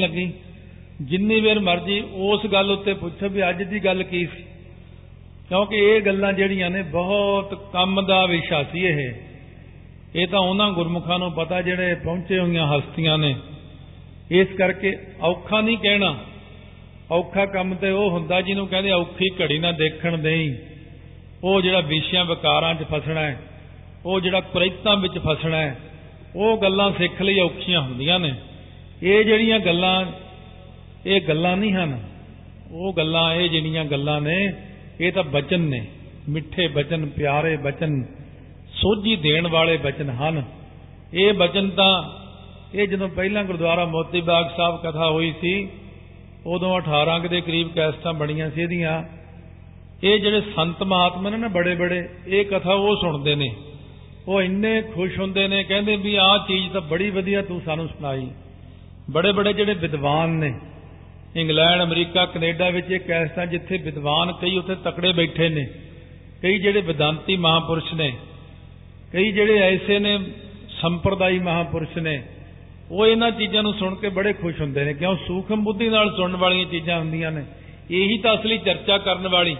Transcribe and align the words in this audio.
ਲੱਗੀ। 0.00 0.32
ਜਿੰਨੀ 1.02 1.40
ਵੇਰ 1.40 1.58
ਮਰਜ਼ੀ 1.60 2.00
ਉਸ 2.12 2.46
ਗੱਲ 2.52 2.70
ਉੱਤੇ 2.70 2.92
ਪੁੱਛੋ 2.94 3.28
ਵੀ 3.28 3.48
ਅੱਜ 3.48 3.62
ਦੀ 3.62 3.84
ਗੱਲ 3.84 4.02
ਕੀ 4.02 4.26
ਸੀ। 4.26 4.42
ਕਿਉਂਕਿ 5.48 5.76
ਇਹ 5.76 6.00
ਗੱਲਾਂ 6.00 6.32
ਜਿਹੜੀਆਂ 6.32 6.70
ਨੇ 6.70 6.82
ਬਹੁਤ 6.82 7.70
ਕੰਮ 7.72 8.06
ਦਾ 8.06 8.26
ਵਿਸ਼ਾ 8.26 8.62
ਸੀ 8.62 8.80
ਇਹ। 8.80 8.98
ਇਹ 10.14 10.26
ਤਾਂ 10.26 10.40
ਉਹਨਾਂ 10.40 10.70
ਗੁਰਮੁਖਾਂ 10.72 11.18
ਨੂੰ 11.18 11.32
ਪਤਾ 11.32 11.60
ਜਿਹੜੇ 11.62 11.94
ਪਹੁੰਚੇ 11.94 12.38
ਹੋਈਆਂ 12.38 12.66
ਹਸਤੀਆਂ 12.66 13.18
ਨੇ। 13.18 13.34
ਇਸ 14.30 14.48
ਕਰਕੇ 14.58 14.92
ਔਖਾ 15.20 15.60
ਨਹੀਂ 15.60 15.76
ਕਹਿਣਾ। 15.78 16.14
ਔਖਾ 17.10 17.44
ਕੰਮ 17.46 17.74
ਤੇ 17.74 17.90
ਉਹ 17.90 18.10
ਹੁੰਦਾ 18.10 18.40
ਜਿਹਨੂੰ 18.40 18.66
ਕਹਿੰਦੇ 18.68 18.90
ਔਖੀ 18.90 19.28
ਘੜੀ 19.40 19.58
ਨਾ 19.58 19.72
ਦੇਖਣ 19.72 20.18
ਦੇਈ। 20.18 20.56
ਉਹ 21.44 21.60
ਜਿਹੜਾ 21.60 21.80
ਵਿਸ਼ਿਆਂ 21.80 22.24
ਵਿਕਾਰਾਂ 22.24 22.74
'ਚ 22.74 22.82
ਫਸਣਾ 22.82 23.20
ਹੈ, 23.20 23.40
ਉਹ 24.06 24.20
ਜਿਹੜਾ 24.20 24.40
ਕੁਰੈਤਾਂ 24.40 24.96
ਵਿੱਚ 24.96 25.18
ਫਸਣਾ 25.18 25.56
ਹੈ, 25.56 25.76
ਉਹ 26.36 26.58
ਗੱਲਾਂ 26.62 26.90
ਸਿੱਖ 26.90 27.22
ਲਈ 27.22 27.38
ਔਖੀਆਂ 27.40 27.80
ਹੁੰਦੀਆਂ 27.80 28.18
ਨੇ। 28.20 28.32
ਇਹ 29.04 29.24
ਜਿਹੜੀਆਂ 29.24 29.60
ਗੱਲਾਂ, 29.60 30.04
ਇਹ 31.06 31.20
ਗੱਲਾਂ 31.20 31.56
ਨਹੀਂ 31.56 31.72
ਹਨ। 31.72 32.02
ਉਹ 32.70 32.92
ਗੱਲਾਂ, 32.92 33.34
ਇਹ 33.34 33.50
ਜਿਹੜੀਆਂ 33.50 33.84
ਗੱਲਾਂ 33.84 34.20
ਨੇ, 34.20 34.52
ਇਹ 35.00 35.12
ਤਾਂ 35.12 35.22
ਬਚਨ 35.22 35.60
ਨੇ। 35.60 35.86
ਮਿੱਠੇ 36.28 36.68
ਬਚਨ, 36.68 37.06
ਪਿਆਰੇ 37.06 37.56
ਬਚਨ, 37.56 38.02
ਸੋਝੀ 38.72 39.16
ਦੇਣ 39.16 39.46
ਵਾਲੇ 39.46 39.76
ਬਚਨ 39.76 40.10
ਹਨ। 40.10 40.44
ਇਹ 41.14 41.32
ਬਚਨ 41.32 41.70
ਤਾਂ, 41.70 42.02
ਇਹ 42.74 42.88
ਜਦੋਂ 42.88 43.08
ਪਹਿਲਾਂ 43.08 43.44
ਗੁਰਦੁਆਰਾ 43.44 43.84
ਮੋਤੀ 43.84 44.20
ਬਾਗ 44.20 44.44
ਸਾਹਿਬ 44.56 44.82
ਕਥਾ 44.82 45.10
ਹੋਈ 45.10 45.34
ਸੀ, 45.40 45.68
ਉਦੋਂ 46.46 46.76
18 46.76 47.18
ਦੇ 47.18 47.40
ਕਰੀਬ 47.40 47.72
ਕੈਸਟਾਂ 47.74 48.12
ਬਣੀਆਂ 48.12 48.50
ਸੀ 48.50 48.62
ਇਹਦੀਆਂ। 48.62 49.02
ਇਹ 50.04 50.20
ਜਿਹੜੇ 50.20 50.40
ਸੰਤ 50.40 50.82
ਮਹਾਤਮਾ 50.82 51.30
ਨੇ 51.30 51.36
ਨਾ 51.36 51.48
ਬੜੇ 51.48 51.74
ਬੜੇ, 51.74 52.08
ਇਹ 52.26 52.44
ਕਥਾ 52.44 52.72
ਉਹ 52.72 52.96
ਸੁਣਦੇ 52.96 53.34
ਨੇ। 53.34 53.56
ਉਹ 54.28 54.42
ਇੰਨੇ 54.42 54.82
ਖੁਸ਼ 54.82 55.18
ਹੁੰਦੇ 55.18 55.48
ਨੇ, 55.48 55.64
ਕਹਿੰਦੇ 55.64 55.96
ਵੀ 55.96 56.14
ਆਹ 56.14 56.38
ਚੀਜ਼ 56.48 56.72
ਤਾਂ 56.72 56.80
ਬੜੀ 56.80 57.10
ਵਧੀਆ 57.10 57.42
ਤੂੰ 57.42 57.62
ਸਾਨੂੰ 57.64 57.88
ਸੁਣਾਈ। 57.88 58.28
ਬੜੇ 59.10 59.32
ਬੜੇ 59.32 59.52
ਜਿਹੜੇ 59.52 59.74
ਵਿਦਵਾਨ 59.74 60.30
ਨੇ, 60.30 60.54
ਇੰਗਲੈਂਡ, 61.36 61.82
ਅਮਰੀਕਾ, 61.82 62.26
ਕੈਨੇਡਾ 62.26 62.70
ਵਿੱਚ 62.70 62.90
ਇਹ 62.90 63.00
ਕੈਸਟਾਂ 63.00 63.46
ਜਿੱਥੇ 63.46 63.76
ਵਿਦਵਾਨ 63.76 64.32
ਕਈ 64.32 64.56
ਉੱਥੇ 64.56 64.74
ਤਕੜੇ 64.74 65.12
ਬੈਠੇ 65.12 65.48
ਨੇ, 65.48 65.66
ਕਈ 66.42 66.58
ਜਿਹੜੇ 66.58 66.80
ਵਿਦਾਂਤੀ 66.80 67.36
ਮਹਾਪੁਰਸ਼ 67.36 67.94
ਨੇ, 67.94 68.12
ਕਈ 69.12 69.32
ਜਿਹੜੇ 69.32 69.58
ਐਸੇ 69.58 69.98
ਨੇ 69.98 70.18
ਸੰਪਰਦਾਈ 70.80 71.38
ਮਹਾਪੁਰਸ਼ 71.38 71.98
ਨੇ, 71.98 72.22
ਉਹ 72.90 73.06
ਇਹਨਾਂ 73.06 73.30
ਚੀਜ਼ਾਂ 73.30 73.62
ਨੂੰ 73.62 73.72
ਸੁਣ 73.74 73.94
ਕੇ 73.94 74.08
ਬੜੇ 74.08 74.32
ਖੁਸ਼ 74.32 74.60
ਹੁੰਦੇ 74.60 74.84
ਨੇ, 74.84 74.92
ਕਿਉਂ 74.92 75.16
ਸੂਖਮ 75.26 75.64
ਬੁੱਧੀ 75.64 75.88
ਨਾਲ 75.88 76.10
ਸੁਣਨ 76.16 76.36
ਵਾਲੀਆਂ 76.36 76.64
ਚੀਜ਼ਾਂ 76.64 76.98
ਹੁੰਦੀਆਂ 76.98 77.32
ਨੇ, 77.32 77.44
ਇਹੀ 77.90 78.18
ਤਾਂ 78.18 78.34
ਅਸਲੀ 78.34 78.58
ਚਰਚਾ 78.58 78.98
ਕਰਨ 78.98 79.28
ਵਾਲੀ। 79.28 79.56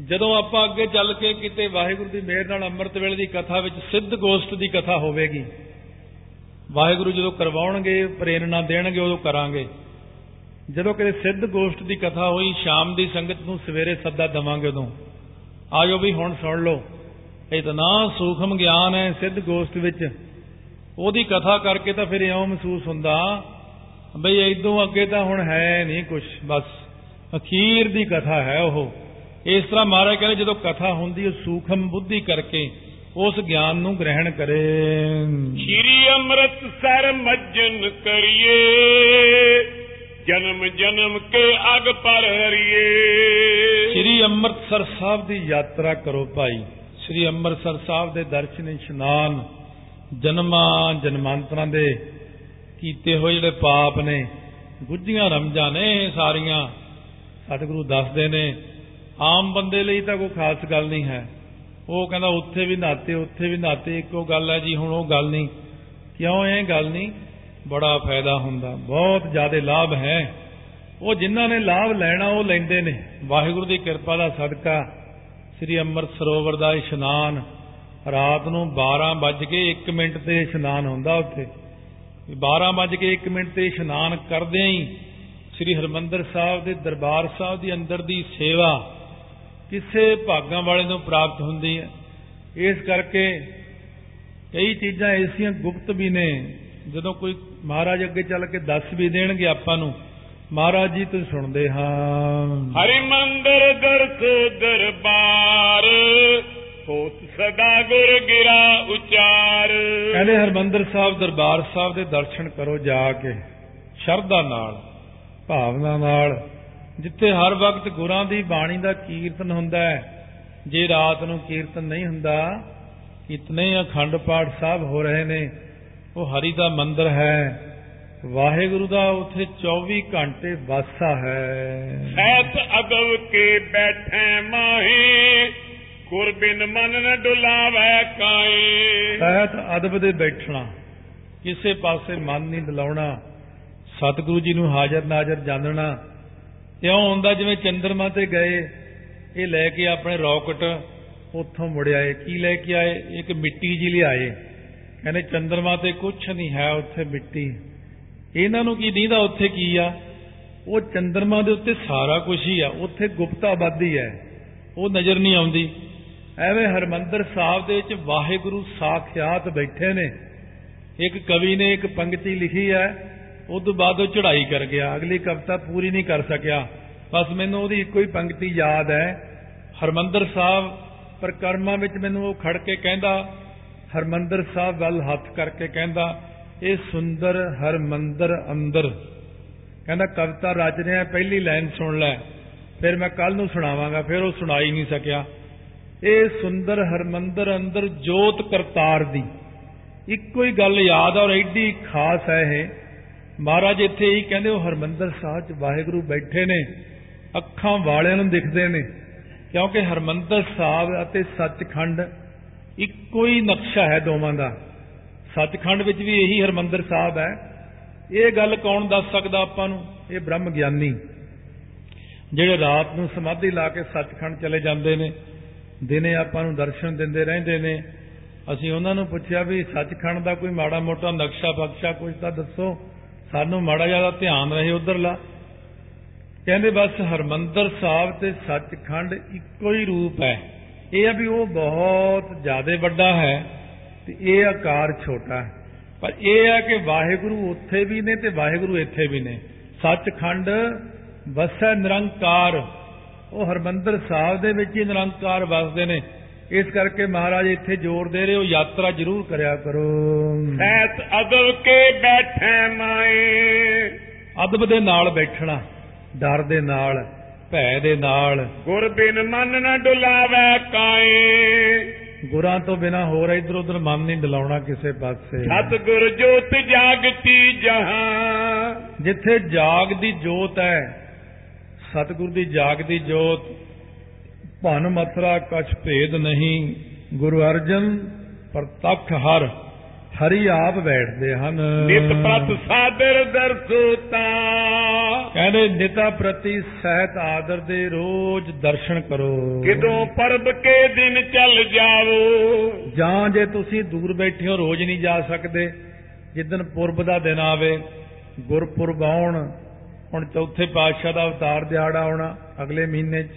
ਜਦੋਂ 0.00 0.36
ਆਪਾਂ 0.36 0.64
ਅੱਗੇ 0.64 0.86
ਚੱਲ 0.86 1.12
ਕੇ 1.14 1.32
ਕਿਤੇ 1.34 1.66
ਵਾਹਿਗੁਰੂ 1.66 2.08
ਦੀ 2.08 2.20
ਮਿਹਰ 2.20 2.46
ਨਾਲ 2.46 2.64
ਅੰਮ੍ਰਿਤ 2.64 2.96
ਵੇਲੇ 2.98 3.16
ਦੀ 3.16 3.26
ਕਥਾ 3.26 3.60
ਵਿੱਚ 3.60 3.74
ਸਿੱਧ 3.90 4.14
ਗੋਸ਼ਟ 4.14 4.54
ਦੀ 4.54 4.68
ਕਥਾ 4.68 4.96
ਹੋਵੇਗੀ 4.98 5.44
ਵਾਹਿਗੁਰੂ 6.70 7.10
ਜਦੋਂ 7.10 7.32
ਕਰਵਾਉਣਗੇ, 7.32 8.06
ਪ੍ਰੇਰਣਾ 8.06 8.62
ਦੇਣਗੇ, 8.62 9.00
ਉਦੋਂ 9.00 9.18
ਕਰਾਂਗੇ। 9.18 9.68
ਜਦੋਂ 10.70 10.94
ਕਿਤੇ 10.94 11.12
ਸਿੱਧ 11.12 11.46
ਗੋਸ਼ਟ 11.46 11.82
ਦੀ 11.82 11.96
ਕਥਾ 11.96 12.30
ਹੋਈ, 12.30 12.54
ਸ਼ਾਮ 12.62 12.94
ਦੀ 12.94 13.10
ਸੰਗਤ 13.14 13.36
ਨੂੰ 13.42 13.60
ਸਵੇਰੇ 13.66 13.94
ਸੱਦਾ 13.94 14.26
ਦਵਾਂਗੇ 14.26 14.68
ਉਦੋਂ। 14.68 14.90
ਆਜੋ 15.72 15.98
ਵੀ 15.98 16.12
ਹੁਣ 16.12 16.34
ਸੁਣ 16.40 16.62
ਲਓ। 16.62 16.82
ਇਤਨਾ 17.52 18.12
ਸੂਖਮ 18.18 18.56
ਗਿਆਨ 18.56 18.94
ਹੈ 18.94 19.12
ਸਿੱਧ 19.12 19.40
ਗੋਸ਼ਟ 19.40 19.76
ਵਿੱਚ। 19.76 20.08
ਉਹਦੀ 20.98 21.24
ਕਥਾ 21.24 21.58
ਕਰਕੇ 21.58 21.92
ਤਾਂ 21.92 22.06
ਫਿਰ 22.06 22.20
ਇਉਂ 22.20 22.46
ਮਹਿਸੂਸ 22.46 22.86
ਹੁੰਦਾ, 22.86 23.44
ਬਈ 24.16 24.50
ਇਦੋਂ 24.50 24.82
ਅੱਗੇ 24.82 25.06
ਤਾਂ 25.06 25.24
ਹੁਣ 25.24 25.40
ਹੈ 25.40 25.84
ਨਹੀਂ 25.86 26.04
ਕੁਝ 26.04 26.22
ਬਸ। 26.44 26.62
ਅਖੀਰ 27.36 27.88
ਦੀ 27.88 28.04
ਕਥਾ 28.04 28.42
ਹੈ 28.42 28.60
ਉਹ। 28.60 28.92
ਇਸ 29.46 29.64
ਤਰ੍ਹਾਂ 29.64 29.86
ਮਹਾਰਾਜ 29.86 30.16
ਕਹਿੰਦੇ 30.16 30.36
ਜਦੋਂ 30.36 30.54
ਕਥਾ 30.54 30.92
ਹੁੰਦੀ 30.92 31.26
ਉਹ 31.26 31.32
ਸੂਖਮ 31.44 31.88
ਬੁੱਧੀ 31.88 32.20
ਕਰਕੇ 32.20 32.70
ਉਸ 33.16 33.40
ਗਿਆਨ 33.40 33.76
ਨੂੰ 33.76 33.98
ਗ੍ਰਹਿਣ 34.00 34.30
ਕਰੇ। 34.30 34.58
ਸ਼੍ਰੀ 35.56 36.08
ਅੰਮ੍ਰਿਤਸਰ 36.08 37.12
ਮੱਜਨ 37.12 37.90
ਕਰੀਏ 38.04 38.54
ਜਨਮ 40.26 40.68
ਜਨਮ 40.68 41.18
ਕੇ 41.18 41.56
ਅਗ 41.76 41.92
ਪਰ 41.92 42.24
ਹਰੀਏ। 42.24 42.84
ਸ੍ਰੀ 43.90 44.22
ਅੰਮ੍ਰਿਤਸਰ 44.22 44.84
ਸਾਹਿਬ 45.00 45.26
ਦੀ 45.26 45.36
ਯਾਤਰਾ 45.36 45.94
ਕਰੋ 45.94 46.24
ਭਾਈ। 46.24 46.58
ਸ੍ਰੀ 46.98 47.26
ਅੰਮ੍ਰਿਤਸਰ 47.26 47.78
ਸਾਹਿਬ 47.86 48.12
ਦੇ 48.12 48.24
ਦਰਸ਼ਨ 48.24 48.68
ਇਸ਼ਨਾਨ 48.68 49.44
ਜਨਮਾਂ 50.20 50.94
ਜਨਮਾਂਤਰਾਂ 50.94 51.66
ਦੇ 51.66 51.94
ਕੀਤੇ 52.80 53.16
ਹੋਏ 53.16 53.34
ਜਿਹੜੇ 53.34 53.50
ਪਾਪ 53.50 53.98
ਨੇ 53.98 54.26
ਗੁੱਝੀਆਂ 54.82 55.30
ਰਮਜਾਂ 55.30 55.72
ਨੇ 55.72 56.12
ਸਾਰੀਆਂ 56.14 56.68
ਸਤਿਗੁਰੂ 57.48 57.82
ਦੱਸਦੇ 57.82 58.28
ਨੇ। 58.28 58.54
ਆਮ 59.20 59.52
ਬੰਦੇ 59.52 59.84
ਲਈ 59.84 60.00
ਤਾਂ 60.00 60.16
ਕੋਈ 60.16 60.28
ਖਾਸ 60.28 60.56
ਗੱਲ 60.70 60.86
ਨਹੀਂ 60.86 61.04
ਹੈ। 61.04 61.28
ਉਹ 61.90 62.08
ਕਹਿੰਦਾ 62.08 62.28
ਉੱਥੇ 62.28 62.64
ਵੀ 62.64 62.76
ਨਾਤੇ, 62.76 63.14
ਉੱਥੇ 63.14 63.48
ਵੀ 63.48 63.56
ਨਾਤੇ, 63.56 63.98
ਇੱਕੋ 63.98 64.24
ਗੱਲ 64.24 64.50
ਹੈ 64.50 64.58
ਜੀ, 64.58 64.76
ਹੁਣ 64.76 64.90
ਉਹ 64.90 65.04
ਗੱਲ 65.04 65.30
ਨਹੀਂ। 65.30 65.48
ਕਿਉਂ 66.18 66.46
ਇਹ 66.46 66.64
ਗੱਲ 66.64 66.90
ਨਹੀਂ? 66.90 67.10
ਬੜਾ 67.68 67.98
ਫਾਇਦਾ 67.98 68.36
ਹੁੰਦਾ, 68.36 68.76
ਬਹੁਤ 68.76 69.30
ਜ਼ਿਆਦਾ 69.30 69.58
ਲਾਭ 69.60 69.94
ਹੈ। 69.94 70.34
ਉਹ 71.02 71.14
ਜਿਨ੍ਹਾਂ 71.14 71.48
ਨੇ 71.48 71.58
ਲਾਭ 71.58 71.92
ਲੈਣਾ, 71.92 72.28
ਉਹ 72.28 72.44
ਲੈਂਦੇ 72.44 72.82
ਨੇ। 72.82 73.02
ਵਾਹਿਗੁਰੂ 73.24 73.64
ਦੀ 73.64 73.78
ਕਿਰਪਾ 73.78 74.16
ਦਾ 74.16 74.28
ਸਦਕਾ 74.28 74.82
ਸ੍ਰੀ 75.58 75.80
ਅੰਮ੍ਰਿਤ 75.80 76.10
ਸਰੋਵਰ 76.10 76.56
ਦਾ 76.56 76.74
ਇਸ਼ਨਾਨ, 76.74 77.42
ਰਾਤ 78.10 78.48
ਨੂੰ 78.48 78.74
12 78.74 79.14
ਵੱਜ 79.14 79.44
ਕੇ 79.44 79.70
1 79.70 79.90
ਮਿੰਟ 79.90 80.18
ਤੇ 80.18 80.42
ਇਸ਼ਨਾਨ 80.42 80.86
ਹੁੰਦਾ 80.86 81.14
ਉੱਥੇ। 81.14 81.46
12 82.38 82.72
ਵੱਜ 82.72 82.94
ਕੇ 82.94 83.12
1 83.12 83.28
ਮਿੰਟ 83.28 83.54
ਤੇ 83.54 83.66
ਇਸ਼ਨਾਨ 83.66 84.16
ਕਰਦੇ 84.16 84.66
ਹੀ 84.66 84.96
ਸ੍ਰੀ 85.54 85.74
ਹਰਮੰਦਰ 85.74 86.24
ਸਾਹਿਬ 86.32 86.64
ਦੇ 86.64 86.74
ਦਰਬਾਰ 86.74 87.28
ਸਾਹਿਬ 87.38 87.60
ਦੀ 87.60 87.72
ਅੰਦਰ 87.72 88.02
ਦੀ 88.02 88.24
ਸੇਵਾ 88.38 88.94
ਕਿਸੇ 89.70 90.14
ਭਾਗਾਂ 90.16 90.62
ਵਾਲੇ 90.62 90.84
ਨੂੰ 90.84 91.00
ਪ੍ਰਾਪਤ 91.00 91.40
ਹੁੰਦੀ 91.40 91.78
ਹੈ। 91.80 91.88
ਇਸ 92.56 92.76
ਕਰਕੇ 92.76 93.40
ਕਈ 94.52 94.74
ਚੀਜ਼ਾਂ 94.74 95.08
ਐਸੀਆਂ 95.08 95.52
ਗੁਪਤ 95.52 95.90
ਵੀ 95.90 96.08
ਨੇ 96.10 96.54
ਜਦੋਂ 96.94 97.14
ਕੋਈ 97.14 97.34
ਮਹਾਰਾਜ 97.64 98.04
ਅੱਗੇ 98.04 98.22
ਚੱਲ 98.22 98.46
ਕੇ 98.46 98.58
ਦੱਸ 98.58 98.82
ਵੀ 98.94 99.08
ਦੇਣਗੇ 99.08 99.46
ਆਪਾਂ 99.46 99.76
ਨੂੰ 99.76 99.92
ਮਹਾਰਾਜ 100.52 100.94
ਜੀ 100.94 101.04
ਤੁਸੀਂ 101.04 101.24
ਸੁਣਦੇ 101.24 101.68
ਹਾਂ। 101.68 102.46
ਹਰੀ 102.72 103.00
ਮੰਦਰ 103.00 103.72
ਦਰਸ 103.72 104.20
ਦਰਬਾਰ 104.60 105.84
ਹੋਤ 106.88 107.12
ਸਦਾ 107.36 107.82
ਗੁਰ 107.82 108.18
ਗਿਰਾ 108.20 108.86
ਉਚਾਰ। 108.88 109.68
ਕਹਿੰਦੇ 110.12 110.36
ਹਰਮੰਦਰ 110.36 110.84
ਸਾਹਿਬ 110.92 111.18
ਦਰਬਾਰ 111.18 111.62
ਸਾਹਿਬ 111.74 111.94
ਦੇ 111.94 112.04
ਦਰਸ਼ਨ 112.04 112.48
ਕਰੋ 112.48 112.78
ਜਾ 112.78 113.12
ਕੇ 113.12 113.32
ਸ਼ਰਧਾ 113.96 114.42
ਨਾਲ 114.42 114.80
ਭਾਵਨਾ 115.48 115.96
ਨਾਲ 115.96 116.48
ਜਿੱਥੇ 117.00 117.30
ਹਰ 117.32 117.54
ਵਕਤ 117.54 117.88
ਗੁਰਾਂ 117.88 118.24
ਦੀ 118.24 118.42
ਬਾਣੀ 118.42 118.76
ਦਾ 118.76 118.92
ਕੀਰਤਨ 118.92 119.50
ਹੁੰਦਾ 119.50 119.78
ਹੈ 119.78 120.22
ਜੇ 120.66 120.86
ਰਾਤ 120.88 121.22
ਨੂੰ 121.22 121.38
ਕੀਰਤਨ 121.38 121.84
ਨਹੀਂ 121.84 122.06
ਹੁੰਦਾ 122.06 122.36
ਕਿਤਨੇ 123.28 123.66
ਅਖੰਡ 123.80 124.16
ਪਾਠ 124.16 124.48
ਸਾਹਿਬ 124.60 124.82
ਹੋ 124.82 125.02
ਰਹੇ 125.02 125.24
ਨੇ 125.24 125.48
ਉਹ 126.16 126.38
ਹਰੀ 126.38 126.52
ਦਾ 126.52 126.68
ਮੰਦਰ 126.68 127.08
ਹੈ 127.08 127.60
ਵਾਹਿਗੁਰੂ 128.24 128.86
ਦਾ 128.86 129.08
ਉੱਥੇ 129.10 129.46
24 129.60 130.00
ਘੰਟੇ 130.14 130.54
ਵਾਸਾ 130.66 131.14
ਹੈ। 131.16 132.10
ਸੈਤ 132.16 132.56
ਅਦਬ 132.80 133.14
ਕੇ 133.30 133.58
ਬੈਠੇ 133.72 134.40
ਮਾਹੀ 134.40 135.50
ਗੁਰਬਿਨ 136.10 136.66
ਮਨ 136.66 136.90
ਨ 137.02 137.16
ਡੁਲਾਵੇ 137.22 137.88
ਕਾਏ 138.18 139.16
ਸਹਿਤ 139.18 139.50
ਅਦਬ 139.76 139.98
ਦੇ 139.98 140.12
ਬੈਠਣਾ 140.12 140.64
ਕਿਸੇ 141.42 141.72
ਪਾਸੇ 141.74 142.16
ਮਨ 142.16 142.42
ਨਹੀਂ 142.42 142.62
ਡਲਾਉਣਾ 142.62 143.08
ਸਤਿਗੁਰੂ 143.96 144.40
ਜੀ 144.40 144.52
ਨੂੰ 144.52 144.70
ਹਾਜ਼ਰ 144.72 145.04
ਨਾਜ਼ਰ 145.04 145.34
ਜਾਣਨਾ 145.40 145.88
ਇਉਂ 146.84 147.10
ਹੁੰਦਾ 147.10 147.34
ਜਿਵੇਂ 147.34 147.56
ਚੰਦਰਮਾ 147.56 148.08
ਤੇ 148.08 148.26
ਗਏ, 148.26 148.68
ਇਹ 149.36 149.46
ਲੈ 149.46 149.68
ਕੇ 149.68 149.86
ਆਪਣੇ 149.86 150.18
ਰਾਕਟ 150.18 150.80
ਉੱਥੋਂ 151.34 151.68
ਮੁੜ 151.68 151.88
ਆਏ। 151.88 152.14
ਕੀ 152.14 152.38
ਲੈ 152.38 152.54
ਕੇ 152.54 152.74
ਆਏ? 152.74 153.02
ਇੱਕ 153.18 153.32
ਮਿੱਟੀ 153.32 153.76
ਜੀ 153.78 153.90
ਲਿਆਏ। 153.90 154.30
ਕਹਿੰਦੇ 155.02 155.22
ਚੰਦਰਮਾ 155.22 155.76
ਤੇ 155.76 155.92
ਕੁਝ 155.92 156.30
ਨਹੀਂ 156.30 156.50
ਹੈ 156.50 156.72
ਉੱਥੇ 156.72 157.04
ਮਿੱਟੀ। 157.04 157.56
ਇਹਨਾਂ 158.36 158.64
ਨੂੰ 158.64 158.76
ਕੀ 158.76 158.90
ਦੀਦਾ 158.90 159.18
ਉੱਥੇ 159.18 159.48
ਕੀ 159.48 159.76
ਆ? 159.76 159.94
ਉਹ 160.68 160.80
ਚੰਦਰਮਾ 160.80 161.42
ਦੇ 161.42 161.52
ਉੱਤੇ 161.52 161.74
ਸਾਰਾ 161.74 162.18
ਕੁਝ 162.18 162.46
ਹੀ 162.46 162.60
ਆ। 162.60 162.68
ਉੱਥੇ 162.68 163.08
ਗੁਪਤ 163.08 163.44
ਆਬਾਦੀ 163.44 163.98
ਹੈ। 163.98 164.20
ਉਹ 164.76 164.90
ਨਜ਼ਰ 164.90 165.18
ਨਹੀਂ 165.18 165.36
ਆਉਂਦੀ। 165.36 165.70
ਐਵੇਂ 166.38 166.66
ਹਰਮੰਦਰ 166.66 167.24
ਸਾਹਿਬ 167.34 167.66
ਦੇ 167.66 167.74
ਵਿੱਚ 167.76 167.92
ਵਾਹਿਗੁਰੂ 167.92 168.66
ਸਾਖਿਆਤ 168.80 169.48
ਬੈਠੇ 169.48 169.92
ਨੇ। 169.92 170.12
ਇੱਕ 171.00 171.18
ਕਵੀ 171.18 171.56
ਨੇ 171.56 171.72
ਇੱਕ 171.72 171.86
ਪੰਕਤੀ 171.86 172.34
ਲਿਖੀ 172.34 172.70
ਹੈ 172.70 173.09
ਉਸ 173.50 173.62
ਤੋਂ 173.62 173.74
ਬਾਅਦ 173.74 174.00
ਉਹ 174.00 174.06
ਚੜ੍ਹਾਈ 174.06 174.44
ਕਰ 174.44 174.66
ਗਿਆ। 174.66 174.96
ਅਗਲੀ 174.96 175.18
ਕਵਿਤਾ 175.18 175.56
ਪੂਰੀ 175.56 175.90
ਨਹੀਂ 175.90 176.04
ਕਰ 176.04 176.22
ਸਕਿਆ। 176.22 176.68
ਬਸ 177.12 177.30
ਮੈਨੂੰ 177.30 177.62
ਉਹਦੀ 177.62 177.80
ਇੱਕੋ 177.80 178.00
ਹੀ 178.00 178.06
ਪੰਕਤੀ 178.06 178.46
ਯਾਦ 178.46 178.90
ਹੈ। 178.90 179.26
ਹਰਮੰਦਰ 179.84 180.26
ਸਾਹਿਬ 180.34 180.78
ਪ੍ਰਕਰਮਾਂ 181.20 181.78
ਵਿੱਚ 181.78 181.92
ਮੈਨੂੰ 181.94 182.28
ਉਹ 182.28 182.34
ਖੜ 182.34 182.56
ਕੇ 182.56 182.76
ਕਹਿੰਦਾ, 182.76 183.34
ਹਰਮੰਦਰ 183.98 184.44
ਸਾਹਿਬ 184.54 184.78
ਵੱਲ 184.78 185.00
ਹੱਥ 185.00 185.32
ਕਰਕੇ 185.34 185.68
ਕਹਿੰਦਾ, 185.68 186.20
ਇਹ 186.62 186.76
ਸੁੰਦਰ 186.92 187.36
ਹਰਮੰਦਰ 187.36 188.44
ਅੰਦਰ। 188.52 188.90
ਕਹਿੰਦਾ, 189.86 190.06
ਕਵਿਤਾ 190.06 190.52
ਰਚ 190.52 190.74
ਰਿਹਾ, 190.84 191.04
ਪਹਿਲੀ 191.04 191.40
ਲਾਈਨ 191.40 191.68
ਸੁਣ 191.68 191.98
ਲੈ। 191.98 192.16
ਫਿਰ 192.80 192.96
ਮੈਂ 192.96 193.08
ਕੱਲ 193.08 193.34
ਨੂੰ 193.34 193.48
ਸੁਣਾਵਾਂਗਾ, 193.48 194.02
ਫਿਰ 194.02 194.22
ਉਹ 194.22 194.32
ਸੁਣਾਈ 194.32 194.70
ਨਹੀਂ 194.70 194.86
ਸਕਿਆ। 194.90 195.24
ਇਹ 196.04 196.28
ਸੁੰਦਰ 196.28 196.82
ਹਰਮੰਦਰ 196.82 197.56
ਅੰਦਰ 197.56 197.88
ਜੋਤ 197.88 198.50
ਕਰਤਾਰ 198.50 199.04
ਦੀ। 199.04 199.22
ਇੱਕੋ 200.08 200.44
ਹੀ 200.44 200.52
ਗੱਲ 200.52 200.80
ਯਾਦ 200.80 201.16
ਆ 201.16 201.20
ਔਰ 201.20 201.30
ਐਡੀ 201.30 201.72
ਖਾਸ 201.72 202.28
ਹੈ 202.28 202.40
ਇਹ। 202.40 202.79
ਮਹਾਰਾਜ 203.40 203.80
ਇੱਥੇ 203.80 204.06
ਹੀ 204.06 204.22
ਕਹਿੰਦੇ 204.22 204.48
ਉਹ 204.48 204.60
ਹਰਮੰਦਰ 204.60 205.12
ਸਾਹਿਬ 205.22 205.48
ਚ 205.48 205.52
ਵਾਹਿਗੁਰੂ 205.58 206.02
ਬੈਠੇ 206.02 206.46
ਨੇ, 206.46 206.64
ਅੱਖਾਂ 207.36 207.78
ਵਾਲਿਆਂ 207.78 208.16
ਨੂੰ 208.16 208.28
ਦਿਖਦੇ 208.28 208.68
ਨੇ, 208.68 208.82
ਕਿਉਂਕਿ 209.52 209.82
ਹਰਮੰਦਰ 209.82 210.42
ਸਾਹਿਬ 210.56 211.02
ਅਤੇ 211.02 211.22
ਸੱਚਖੰਡ 211.22 212.02
ਇੱਕੋ 212.78 213.26
ਹੀ 213.26 213.40
ਨਕਸ਼ਾ 213.40 213.88
ਹੈ 213.88 213.98
ਦੋਵਾਂ 213.98 214.32
ਦਾ। 214.32 214.56
ਸੱਚਖੰਡ 215.34 215.82
ਵਿੱਚ 215.82 215.98
ਵੀ 215.98 216.22
ਇਹੀ 216.22 216.42
ਹਰਮੰਦਰ 216.42 216.82
ਸਾਹਿਬ 216.82 217.18
ਹੈ। 217.18 217.56
ਇਹ 218.10 218.32
ਗੱਲ 218.32 218.56
ਕੌਣ 218.56 218.88
ਦੱਸ 218.88 219.04
ਸਕਦਾ 219.12 219.40
ਆਪਾਂ 219.40 219.68
ਨੂੰ? 219.68 219.84
ਇਹ 220.10 220.20
ਬ੍ਰਹਮ 220.20 220.50
ਗਿਆਨੀ। 220.50 220.94
ਜਿਹੜੇ 222.34 222.58
ਰਾਤ 222.58 222.96
ਨੂੰ 222.96 223.08
ਸਮਾਧੀ 223.14 223.50
ਲਾ 223.50 223.68
ਕੇ 223.68 223.82
ਸੱਚਖੰਡ 223.82 224.40
ਚਲੇ 224.40 224.60
ਜਾਂਦੇ 224.60 224.96
ਨੇ, 224.96 225.12
ਦਿਨੇ 225.84 226.14
ਆਪਾਂ 226.14 226.42
ਨੂੰ 226.42 226.54
ਦਰਸ਼ਨ 226.54 226.96
ਦਿੰਦੇ 226.96 227.24
ਰਹਿੰਦੇ 227.24 227.58
ਨੇ। 227.58 227.82
ਅਸੀਂ 228.52 228.72
ਉਹਨਾਂ 228.72 228.94
ਨੂੰ 228.94 229.06
ਪੁੱਛਿਆ 229.06 229.42
ਵੀ 229.42 229.64
ਸੱਚਖੰਡ 229.64 230.18
ਦਾ 230.18 230.34
ਕੋਈ 230.34 230.50
ਮਾੜਾ 230.50 230.80
ਮੋਟਾ 230.80 231.10
ਨਕਸ਼ਾ 231.10 231.52
ਬਖਸ਼ਾ 231.52 231.92
ਕੁਝ 231.92 232.14
ਤਾਂ 232.14 232.32
ਦੱਸੋ। 232.32 232.89
ਸਾਨੂੰ 233.32 233.62
ਮਾੜਾ 233.62 233.86
ਜ਼ਿਆਦਾ 233.86 234.10
ਧਿਆਨ 234.10 234.52
ਰਹੇ 234.52 234.70
ਉਧਰਲਾ। 234.70 235.18
ਕਹਿੰਦੇ 236.46 236.70
ਬਸ 236.70 236.90
ਹਰਮੰਦਰ 237.14 237.70
ਸਾਹਿਬ 237.80 238.10
ਤੇ 238.10 238.32
ਸੱਚਖੰਡ 238.46 239.12
ਇੱਕੋ 239.12 239.74
ਹੀ 239.74 239.84
ਰੂਪ 239.84 240.22
ਹੈ। 240.22 240.40
ਇਹ 240.92 241.08
ਆ 241.08 241.12
ਵੀ 241.12 241.26
ਉਹ 241.26 241.46
ਬਹੁਤ 241.46 242.42
ਜ਼ਿਆਦਾ 242.42 242.76
ਵੱਡਾ 242.76 243.16
ਹੈ 243.16 243.44
ਤੇ 244.06 244.16
ਇਹ 244.20 244.46
ਆਕਾਰ 244.46 244.92
ਛੋਟਾ 244.92 245.42
ਹੈ। 245.42 245.52
ਪਰ 246.00 246.12
ਇਹ 246.20 246.46
ਹੈ 246.46 246.60
ਕਿ 246.60 246.76
ਵਾਹਿਗੁਰੂ 246.76 247.50
ਉੱਥੇ 247.50 247.84
ਵੀ 247.84 248.00
ਨੇ 248.00 248.16
ਤੇ 248.16 248.28
ਵਾਹਿਗੁਰੂ 248.28 248.78
ਇੱਥੇ 248.78 249.06
ਵੀ 249.06 249.20
ਨੇ। 249.20 249.40
ਸੱਚਖੰਡ 249.82 250.50
ਵਸੈ 251.28 251.74
ਨਿਰੰਕਾਰ। 251.74 252.66
ਉਹ 253.32 253.46
ਹਰਮੰਦਰ 253.46 254.00
ਸਾਹਿਬ 254.08 254.40
ਦੇ 254.40 254.52
ਵਿੱਚ 254.52 254.70
ਹੀ 254.76 254.84
ਨਿਰੰਕਾਰ 254.84 255.44
ਵਸਦੇ 255.44 255.86
ਨੇ। 255.86 256.02
ਇਸ 256.50 256.66
ਕਰਕੇ 256.66 257.06
ਮਹਾਰਾਜ 257.06 257.46
ਇੱਥੇ 257.46 257.76
ਜ਼ੋਰ 257.76 258.08
ਦੇ 258.08 258.26
ਰਹੇ 258.26 258.34
ਹੋ 258.34 258.42
ਯਾਤਰਾ 258.42 258.90
ਜ਼ਰੂਰ 258.90 259.26
ਕਰਿਆ 259.30 259.56
ਕਰੋ। 259.56 259.84
ਸੈਤ 260.58 261.00
ਅਦਬ 261.20 261.50
ਕੇ 261.50 261.92
ਬੈਠੇ 261.92 262.74
ਮਾਏ। 262.76 263.88
ਅਦਬ 264.44 264.66
ਦੇ 264.66 264.80
ਨਾਲ 264.80 265.10
ਬੈਠਣਾ 265.10 265.62
ਡਰ 266.16 266.42
ਦੇ 266.42 266.60
ਨਾਲ 266.60 267.06
ਭੈ 267.50 267.78
ਦੇ 267.78 267.96
ਨਾਲ। 267.96 268.48
ਗੁਰ 268.64 268.88
ਬਿਨ 268.88 269.22
ਮਨ 269.22 269.48
ਨ 269.48 269.78
ਡੁਲਾਵੇ 269.78 270.58
ਕਾਏ। 270.58 271.84
ਗੁਰਾਂ 272.30 272.60
ਤੋਂ 272.60 272.76
ਬਿਨਾ 272.76 273.04
ਹੋਰ 273.04 273.28
ਇਧਰ 273.28 273.54
ਉਧਰ 273.54 273.78
ਮਨ 273.78 273.98
ਨਹੀਂ 273.98 274.16
ਡਲਾਉਣਾ 274.16 274.58
ਕਿਸੇ 274.58 274.92
ਪਾਸੇ। 274.92 275.38
ਸਤ 275.38 275.74
ਗੁਰ 275.74 276.08
ਜੋਤ 276.10 276.56
ਜਾਗਤੀ 276.68 277.52
ਜਹਾਂ। 277.52 278.74
ਜਿੱਥੇ 279.00 279.38
ਜਾਗ 279.38 279.92
ਦੀ 280.00 280.12
ਜੋਤ 280.12 280.58
ਹੈ 280.58 281.08
ਸਤਿਗੁਰ 281.92 282.30
ਦੀ 282.30 282.44
ਜਾਗ 282.44 282.82
ਦੀ 282.82 282.98
ਜੋਤ 282.98 283.40
ਭਨ 284.64 284.88
ਮਥਰਾ 284.88 285.38
ਕਛ 285.38 285.74
ਭੇਦ 285.84 286.14
ਨਹੀਂ। 286.14 286.74
ਗੁਰੂ 287.14 287.40
ਅਰਜਨ 287.42 287.98
ਪ੍ਰਤੱਖ 288.52 289.12
ਹਰ 289.12 289.48
ਹਰੀ 290.18 290.46
ਆਪ 290.46 290.78
ਬੈਠਦੇ 290.78 291.34
ਹਨ। 291.34 291.86
ਨਿਤ 291.86 292.08
ਪ੍ਰਤ 292.08 292.58
ਸਾਦਰ 292.68 293.24
ਦਰਸੋਤਾ। 293.24 294.20
ਕਹਿੰਦੇ 295.34 295.68
ਨਿਤਾ 295.68 296.10
ਪ੍ਰਤੀ 296.10 296.60
ਸਹਿਤ 296.60 297.16
ਆਦਰ 297.16 297.56
ਦੇ 297.56 297.88
ਰੋਜ਼ 297.88 298.50
ਦਰਸ਼ਨ 298.62 299.00
ਕਰੋ। 299.00 299.62
ਕਿਦੋਂ 299.62 300.06
ਪਰਬ 300.06 300.50
ਕੇ 300.50 300.88
ਦਿਨ 300.88 301.22
ਚੱਲ 301.22 301.64
ਜਾਵੋ। 301.64 302.72
ਜਾਂ 302.96 303.28
ਜੇ 303.28 303.46
ਤੁਸੀਂ 303.46 303.84
ਦੂਰ 303.84 304.12
ਬੈਠੇ 304.12 304.48
ਹੋ 304.48 304.56
ਰੋਜ਼ 304.56 304.82
ਨਹੀਂ 304.82 305.00
ਜਾ 305.00 305.20
ਸਕਦੇ। 305.20 305.72
ਜਿੱਦਨ 306.34 306.62
ਪੁਰਬ 306.62 307.02
ਦਾ 307.02 307.18
ਦਿਨ 307.18 307.38
ਆਵੇ 307.38 307.78
ਗੁਰਪੁਰਬ 308.40 309.02
ਆਉਣ 309.02 309.50
ਹੁਣ 310.14 310.24
ਚੌਥੇ 310.24 310.66
ਪਾਤਸ਼ਾਹ 310.66 311.12
ਦਾ 311.12 311.24
ਅਵਤਾਰ 311.24 311.64
ਦਿਹਾੜਾ 311.64 312.00
ਆਉਣਾ 312.00 312.36
ਅਗਲੇ 312.62 312.86
ਮਹੀਨੇ 312.86 313.22
'ਚ। 313.22 313.28